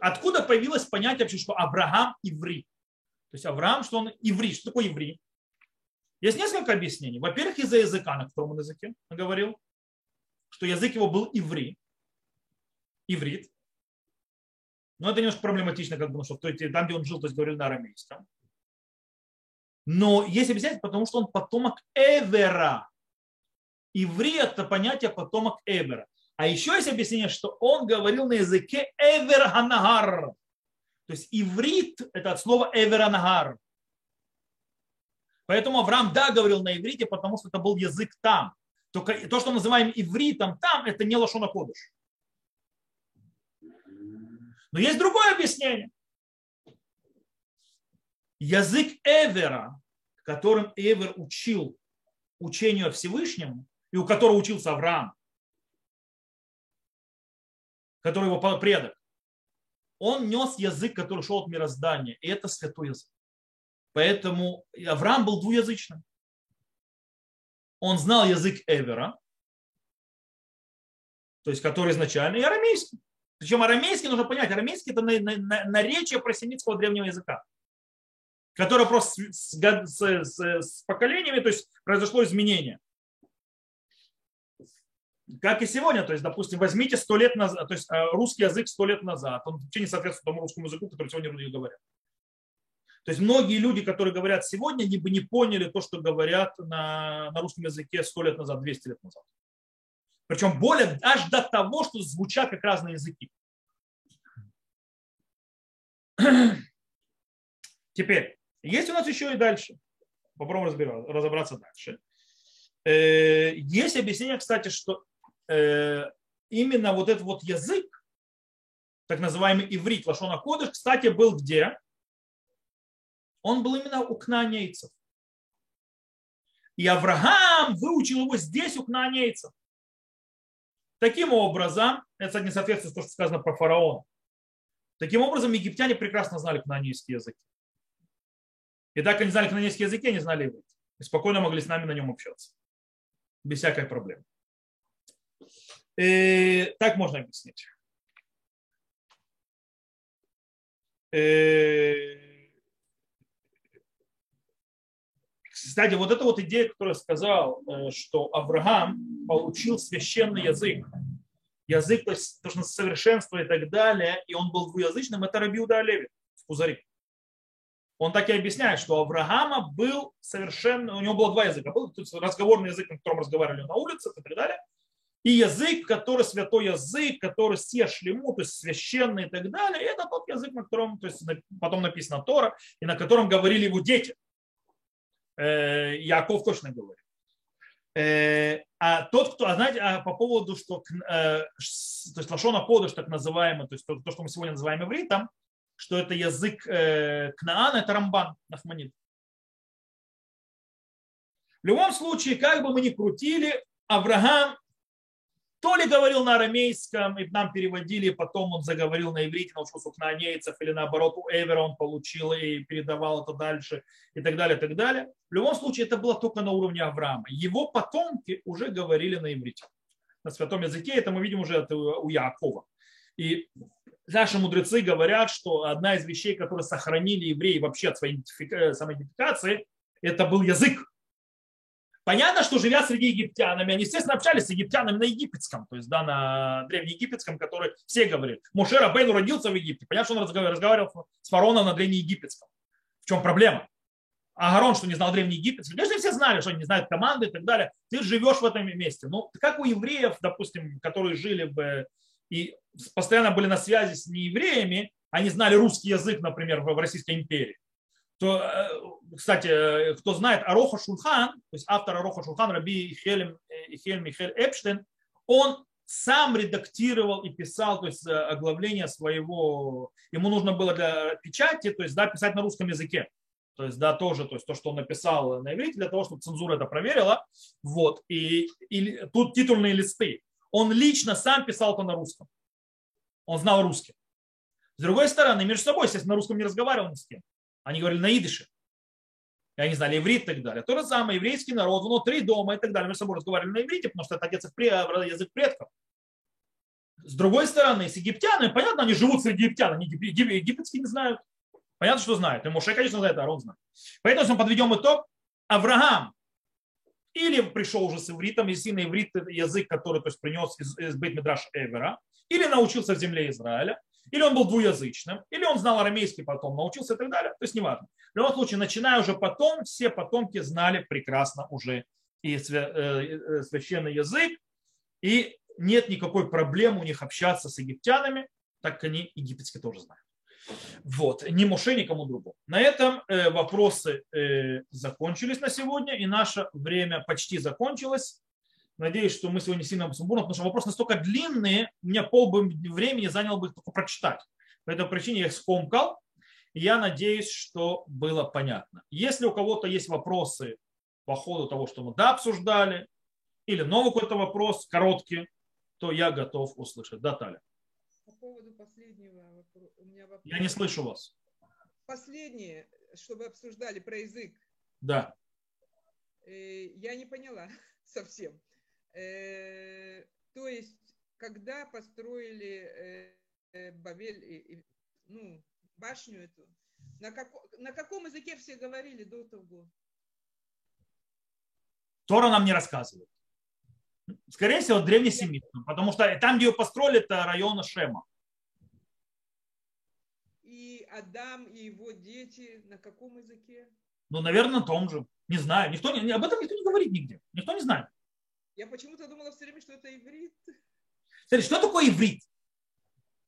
[0.01, 2.63] Откуда появилось понятие вообще, что Авраам иври?
[3.31, 4.53] То есть Авраам, что он иври.
[4.53, 5.19] Что такое иври?
[6.21, 7.19] Есть несколько объяснений.
[7.19, 9.59] Во-первых, из-за языка, на котором он языке говорил,
[10.49, 11.77] что язык его был иври,
[13.07, 13.51] иврит.
[14.99, 17.67] Но это немножко проблематично, как бы, что там, где он жил, то есть говорил на
[17.67, 18.27] арамейском.
[19.85, 22.89] Но есть объяснение, потому что он потомок Эвера.
[23.93, 26.07] Иври– это понятие потомок Эвера.
[26.35, 30.33] А еще есть объяснение, что он говорил на языке Эвер Ханагар.
[31.07, 33.57] То есть иврит– это от слова Эвер Ханагар.
[35.47, 38.53] Поэтому Авраам, да, говорил на иврите, потому что это был язык там.
[38.91, 41.91] Только то, что мы называем ивритом там, это не лошона кодыш.
[44.71, 45.89] Но есть другое объяснение
[48.39, 49.81] язык Эвера,
[50.23, 51.77] которым Эвер учил
[52.39, 55.13] учению Всевышнему, и у которого учился Авраам,
[58.01, 58.95] который его предок,
[59.99, 63.09] он нес язык, который шел от мироздания, и это святой язык.
[63.97, 66.03] Поэтому Авраам был двуязычным.
[67.79, 69.17] Он знал язык Эвера,
[71.43, 72.99] то есть который изначально, и арамейский.
[73.39, 77.43] Причем арамейский, нужно понять, арамейский это наречие просемитского древнего языка
[78.53, 82.79] которое просто с, с, с, с поколениями, то есть произошло изменение.
[85.41, 88.67] Как и сегодня, то есть, допустим, возьмите сто лет назад, то есть э, русский язык
[88.67, 91.79] сто лет назад, он вообще не соответствует тому русскому языку, который сегодня люди говорят.
[93.07, 97.31] То есть многие люди, которые говорят сегодня, они бы не поняли то, что говорят на,
[97.31, 99.23] на русском языке сто лет назад, 200 лет назад.
[100.27, 103.31] Причем более аж до того, что звучат как разные языки.
[107.93, 109.77] Теперь, есть у нас еще и дальше.
[110.37, 111.99] Попробуем разобраться дальше.
[112.83, 115.05] Э, есть объяснение, кстати, что
[115.47, 116.11] э,
[116.49, 118.03] именно вот этот вот язык,
[119.05, 121.77] так называемый иврит, лашона кодыш, кстати, был где?
[123.41, 124.89] Он был именно у кнаанейцев.
[126.75, 129.51] И Авраам выучил его здесь у кнаанейцев.
[130.99, 134.03] Таким образом, это не соответствует тому, что сказано про фараона.
[134.97, 137.35] Таким образом, египтяне прекрасно знали кнаанейский язык.
[138.95, 140.65] И так они знали канонейский язык, они знали иврит.
[140.99, 142.53] И спокойно могли с нами на нем общаться.
[143.43, 144.23] Без всякой проблемы.
[145.99, 147.67] И так можно объяснить.
[151.13, 152.26] И...
[155.65, 160.85] Кстати, вот эта вот идея, которую я сказал, э, что Авраам получил священный язык,
[161.67, 165.79] язык, то есть то, что совершенство и так далее, и он был двуязычным, это Рабиуда
[165.79, 166.83] Олеви в Кузаре
[167.97, 171.71] он так и объясняет, что у Авраама был совершенно, у него было два языка.
[171.71, 174.59] Был разговорный язык, на котором разговаривали на улице и так далее.
[175.23, 179.81] И язык, который святой язык, который все шлему, то есть священный и так далее.
[179.83, 181.23] Это тот язык, на котором то есть,
[181.59, 184.15] потом написано Тора, и на котором говорили его дети.
[185.37, 187.03] Э, Яков точно говорит.
[187.95, 192.93] Э, а тот, кто, а знаете, а по поводу, что э, то есть Лашона Кодыш,
[192.93, 195.29] так называемый, то есть то, что мы сегодня называем ивритом,
[195.75, 198.91] что это язык Кнаана, это Рамбан, Нахманит.
[201.61, 204.57] В любом случае, как бы мы ни крутили, Авраам
[205.59, 209.91] то ли говорил на арамейском, и нам переводили, потом он заговорил на иврите, научился у
[209.91, 213.83] кнаанейцев, или наоборот у Эвера он получил и передавал это дальше,
[214.13, 215.07] и так далее, и так далее.
[215.29, 217.25] В любом случае, это было только на уровне Авраама.
[217.29, 219.65] Его потомки уже говорили на иврите.
[220.23, 222.65] На святом языке, это мы видим уже у Якова.
[223.17, 223.49] И
[224.05, 229.65] наши мудрецы говорят, что одна из вещей, которые сохранили евреи вообще от своей э, самоидентификации,
[230.01, 230.79] это был язык.
[232.07, 236.03] Понятно, что живя среди египтянами, они, естественно, общались с египтянами на египетском, то есть да,
[236.03, 238.39] на древнеегипетском, который все говорят.
[238.53, 239.85] Мушер Бейну родился в Египте.
[239.89, 242.47] Понятно, что он разговаривал с фараоном на древнеегипетском.
[243.01, 243.67] В чем проблема?
[244.35, 245.75] Агарон, что не знал древнеегипетский.
[245.75, 247.73] Конечно, все знали, что они не знают команды и так далее.
[247.89, 249.09] Ты живешь в этом месте.
[249.09, 251.87] Ну, как у евреев, допустим, которые жили в
[252.29, 252.55] и
[252.95, 257.57] постоянно были на связи с неевреями, они знали русский язык, например, в Российской империи,
[258.19, 263.37] то, э, кстати, э, кто знает Ароха Шульхан, то есть автор Ароха Шульхан, Раби Ихель,
[263.49, 264.85] э, Ихель Михель Эпштейн,
[265.27, 271.83] он сам редактировал и писал, то есть оглавление своего, ему нужно было для печати, то
[271.83, 273.07] есть да, писать на русском языке.
[273.55, 276.21] То есть, да, тоже, то есть то, что он написал на иврите, для того, чтобы
[276.21, 277.25] цензура это проверила.
[277.63, 278.03] Вот.
[278.07, 282.27] И, и тут титульные листы Он лично сам писал это на русском.
[283.25, 283.95] Он знал русский.
[284.77, 287.21] С другой стороны, между собой, естественно, на русском не разговаривал ни с кем.
[287.67, 288.47] Они говорили на идыше.
[289.57, 290.63] И они знали иврит и так далее.
[290.63, 292.87] То же самое, еврейский народ внутри дома и так далее.
[292.87, 295.67] Между собой разговаривали на иврите, потому что это отец язык предков.
[297.03, 301.19] С другой стороны, с египтянами, понятно, они живут среди египтян, они египетские не знают.
[301.77, 302.45] Понятно, что знают.
[302.45, 303.59] И Моше, конечно, знает, Арон знает.
[304.01, 305.05] Поэтому, если мы подведем итог,
[305.47, 306.13] Авраам
[307.13, 310.95] или пришел уже с ивритом, если на иврит язык, который то есть, принес из, из
[310.95, 311.99] Бейт Эвера,
[312.29, 313.81] или научился в земле Израиля,
[314.11, 317.31] или он был двуязычным, или он знал арамейский потом, научился и так далее.
[317.31, 317.87] То есть неважно.
[318.13, 321.85] В любом случае, начиная уже потом, все потомки знали прекрасно уже
[322.23, 324.39] и э, э, священный язык,
[325.01, 328.27] и нет никакой проблемы у них общаться с египтянами,
[328.61, 330.03] так как они египетский тоже знают.
[330.83, 332.35] Вот, ни Моше, никому другому.
[332.47, 334.03] На этом э, вопросы
[334.71, 338.21] закончились на сегодня, и наше время почти закончилось.
[338.77, 343.07] Надеюсь, что мы сегодня сильно сумбурно, потому что вопросы настолько длинные, у меня пол времени
[343.07, 344.21] заняло бы только прочитать.
[344.65, 345.99] По этой причине я их скомкал.
[346.53, 348.83] Я надеюсь, что было понятно.
[348.89, 350.57] Если у кого-то есть вопросы
[351.05, 352.87] по ходу того, что мы да, обсуждали,
[353.47, 355.27] или новый какой-то вопрос, короткий,
[355.79, 357.01] то я готов услышать.
[357.01, 357.41] Да, Таля.
[358.05, 359.73] По поводу последнего вопроса.
[359.77, 360.21] У меня вопрос.
[360.25, 361.15] Я не слышу вас.
[361.85, 364.35] Последнее, чтобы обсуждали про язык.
[364.81, 365.15] Да.
[366.25, 367.47] Э, я не поняла
[367.85, 368.39] совсем.
[368.93, 373.15] Э, то есть, когда построили
[373.53, 374.63] э, Бавель,
[375.07, 375.43] ну,
[375.77, 376.47] башню эту,
[376.99, 379.69] на, как, на каком языке все говорили до того?
[382.05, 383.09] Тора нам не рассказывает.
[384.29, 388.03] Скорее всего, древнесемитском, потому что там, где ее построили, это район Шема.
[390.43, 393.67] И Адам и его дети на каком языке?
[394.09, 395.05] Ну, наверное, на том же.
[395.27, 395.71] Не знаю.
[395.71, 397.19] Никто не, об этом никто не говорит нигде.
[397.33, 397.87] Никто не знает.
[398.57, 400.33] Я почему-то думала все время, что это иврит.
[401.27, 402.23] Смотри, что такое иврит?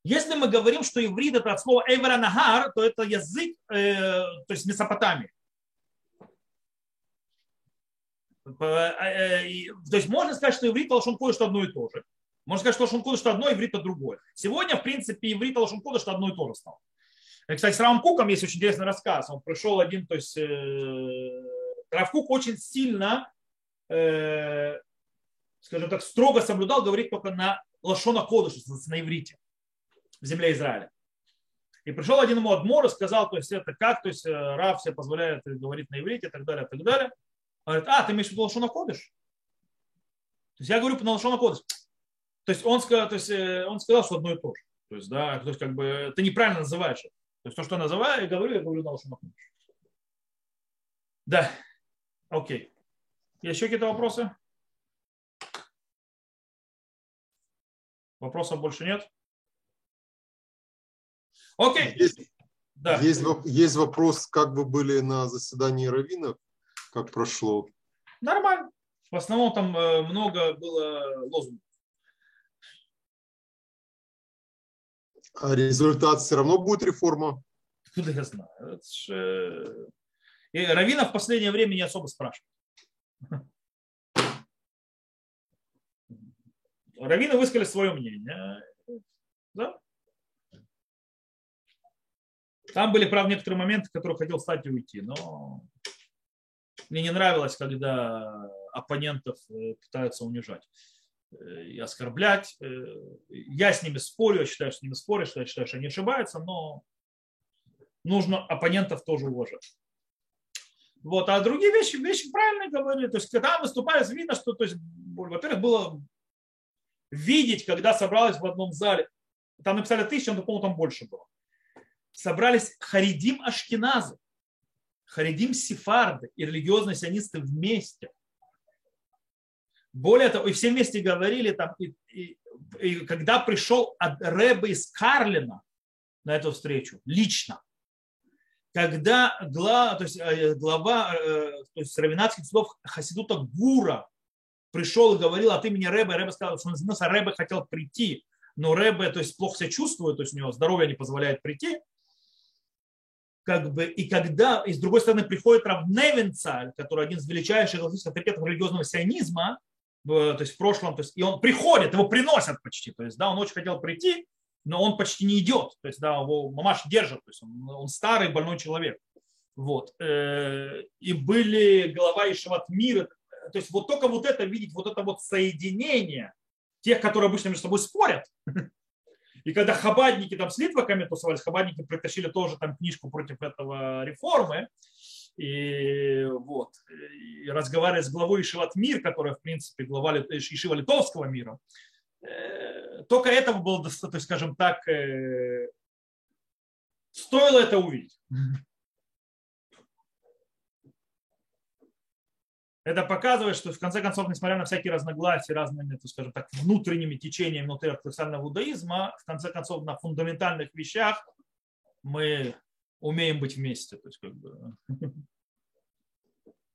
[0.02, 4.50] Если мы говорим, что иврит это от слова эвера нагар, то это язык, э, то
[4.54, 5.30] есть Месопотамии.
[8.44, 12.02] Э, э, то есть можно сказать, что иврит и лошон что одно и то же.
[12.44, 14.18] Можно сказать, что лошон кодыш что одно, иврит это другое.
[14.34, 16.78] Сегодня, в принципе, иврит и лошон кодыш что одно и то же стало.
[17.48, 19.30] И, кстати, с Равом Куком есть очень интересный рассказ.
[19.30, 21.42] Он пришел один, то есть э,
[21.90, 23.32] Рав Кук очень сильно,
[23.88, 24.78] э,
[25.60, 28.54] скажем так, строго соблюдал, говорить только на лошона кодыш,
[28.86, 29.36] на иврите,
[30.20, 30.90] в земле Израиля.
[31.84, 34.94] И пришел один ему адмор и сказал, то есть это как, то есть Рав себе
[34.94, 37.10] позволяет говорить на иврите и так далее, и так далее.
[37.64, 39.12] Говорит, а, ты имеешь в виду Лошона Кодыш?
[40.56, 41.62] То есть я говорю на Лошона Кодыш.
[42.44, 44.62] То есть он сказал, то есть э, он сказал, что одно и то же.
[44.88, 47.14] То есть, да, то есть как бы ты неправильно называешь это.
[47.42, 49.52] То есть то, что я называю, я говорю, я говорю на Лошона Кодыш.
[51.26, 51.50] Да,
[52.28, 52.74] окей.
[53.40, 54.34] Еще какие-то вопросы?
[58.20, 59.10] Вопросов больше нет?
[61.56, 61.94] Окей.
[61.96, 62.20] Есть,
[62.74, 62.98] да.
[63.00, 66.36] есть, есть вопрос, как вы были на заседании раввинов
[66.92, 67.68] как прошло?
[68.20, 68.70] Нормально.
[69.10, 71.60] В основном там э, много было лозунгов.
[75.34, 77.42] А результат все равно будет реформа?
[77.94, 78.50] Куда я знаю.
[78.60, 79.86] Это ж, э,
[80.52, 82.46] И Равина в последнее время не особо спрашивает.
[87.00, 88.62] Равины высказали свое мнение.
[89.54, 89.78] Да?
[92.74, 95.62] Там были, правда, некоторые моменты, в которых хотел встать и уйти, но
[96.88, 100.68] мне не нравилось, когда оппонентов э, пытаются унижать
[101.32, 102.56] э, и оскорблять.
[102.60, 102.66] Э,
[103.28, 106.38] я с ними спорю, я считаю, что с ними спорю, я считаю, что они ошибаются,
[106.38, 106.82] но
[108.04, 109.76] нужно оппонентов тоже уважать.
[111.02, 113.08] Вот, а другие вещи, вещи правильные говорили.
[113.08, 114.76] То есть, когда выступали, видно, что, то есть,
[115.16, 116.02] во-первых, было
[117.10, 119.08] видеть, когда собралось в одном зале,
[119.62, 121.26] там написали тысячу, но, по-моему, там больше было.
[122.12, 124.16] Собрались Харидим Ашкиназы.
[125.04, 128.10] Харидим Сефарды и религиозные сионисты вместе.
[129.92, 132.38] Более того, и все вместе говорили, там, и, и,
[132.78, 135.62] и когда пришел Рэбе из Карлина
[136.24, 137.60] на эту встречу, лично,
[138.72, 144.08] когда глава, то есть, э, глава э, то есть, равенатских судов Хасидута Гура
[144.70, 146.70] пришел и говорил от имени Рэбе, Рэбе сказал, что
[147.08, 148.24] Рэбе хотел прийти,
[148.56, 151.80] но Рэбе то есть, плохо себя чувствует, то есть у него здоровье не позволяет прийти,
[153.42, 158.46] как бы, и когда, и с другой стороны, приходит Равневенцаль, который один из величайших авторитетов
[158.46, 159.58] религиозного сионизма,
[160.06, 163.30] то есть в прошлом, то есть, и он приходит, его приносят почти, то есть, да,
[163.30, 164.26] он очень хотел прийти,
[164.64, 167.88] но он почти не идет, то есть, да, его мамаш держит, то есть, он, он
[167.88, 168.98] старый больной человек,
[169.56, 173.08] вот, э, и были голова и шват мира,
[173.52, 176.32] то есть, вот только вот это видеть, вот это вот соединение
[176.80, 178.24] тех, которые обычно между собой спорят.
[179.44, 184.68] И когда хабадники там с литваками тусовались, хабадники притащили тоже там книжку против этого реформы,
[185.36, 191.58] и, вот, и разговаривая с главой Ишиват Мир, которая, в принципе, глава Ишива Литовского мира,
[192.20, 195.68] э, только этого было достаточно, скажем так, э,
[197.12, 198.20] стоило это увидеть.
[202.90, 207.14] Это показывает, что в конце концов, несмотря на всякие разногласия разными, так скажем так, внутренними
[207.14, 211.24] течениями внутри ортодоксального иудаизма, в конце концов, на фундаментальных вещах
[212.02, 212.56] мы
[212.98, 213.96] умеем быть вместе.
[213.96, 214.74] То есть, как бы...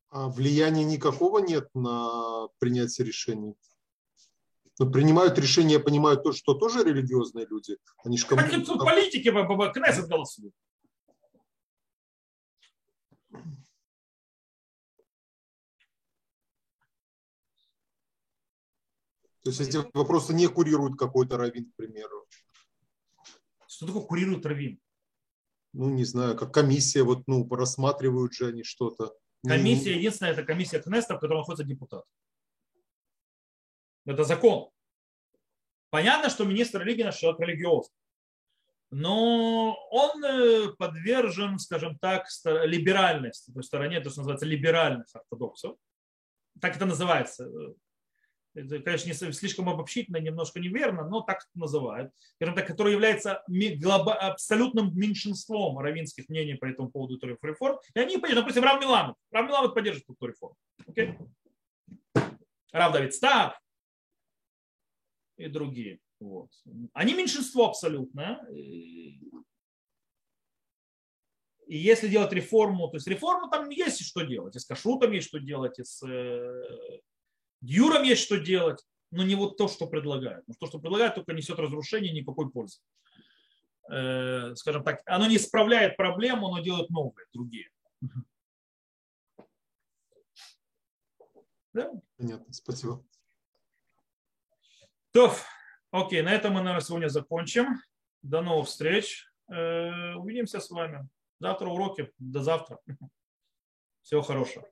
[0.09, 3.57] А влияния никакого нет на принятие решений?
[4.80, 7.78] Но принимают решения, понимают то, что тоже религиозные люди.
[8.05, 8.41] Они же кому...
[8.86, 9.30] Политики,
[9.74, 10.53] Кнессет голосуют.
[19.45, 22.25] То есть эти вопросы не курирует какой-то раввин, к примеру.
[23.67, 24.79] Что такое курирует раввин?
[25.71, 29.15] Ну, не знаю, как комиссия, вот, ну, рассматривают же они что-то.
[29.47, 32.05] Комиссия, единственная, это комиссия Кнеста, в которой находится депутат.
[34.07, 34.71] Это закон.
[35.91, 37.95] Понятно, что министр религии наш человек религиозный.
[38.89, 42.25] Но он э, подвержен, скажем так,
[42.63, 45.77] либеральности, то есть стороне, то, что называется либеральность ортодоксов.
[46.59, 47.47] Так это называется
[48.56, 54.97] это, конечно, не слишком обобщительно, немножко неверно, но так называют, скажем так, который является абсолютным
[54.97, 57.78] меньшинством равинских мнений по этому поводу Торев реформ.
[57.93, 59.16] И они поддерживают, допустим, Рав Миламет.
[59.32, 60.58] Рав Миламет поддерживает эту реформу.
[60.88, 61.18] Okay?
[62.72, 63.60] Рав Давид Став
[65.38, 65.99] и другие.
[66.20, 66.49] Вот.
[66.93, 68.45] Они меньшинство абсолютно.
[71.68, 75.28] И если делать реформу, то есть реформу там есть что делать, и с кашрутом есть
[75.28, 77.01] что делать, и с э,
[77.62, 80.45] Юрам есть что делать, но не вот то, что предлагают.
[80.60, 82.80] то, что предлагают, только несет разрушение, никакой пользы.
[83.89, 87.70] Э, скажем так, оно не исправляет проблему, но делает новые, другие.
[91.74, 91.91] Да?
[92.18, 93.03] Понятно, спасибо.
[95.12, 95.34] То,
[95.91, 97.82] окей, на этом мы, наверное, сегодня закончим.
[98.22, 99.30] До новых встреч.
[99.49, 101.08] Э, увидимся с вами.
[101.39, 102.12] Завтра уроки.
[102.18, 102.80] До завтра.
[104.01, 104.68] Всего хорошего.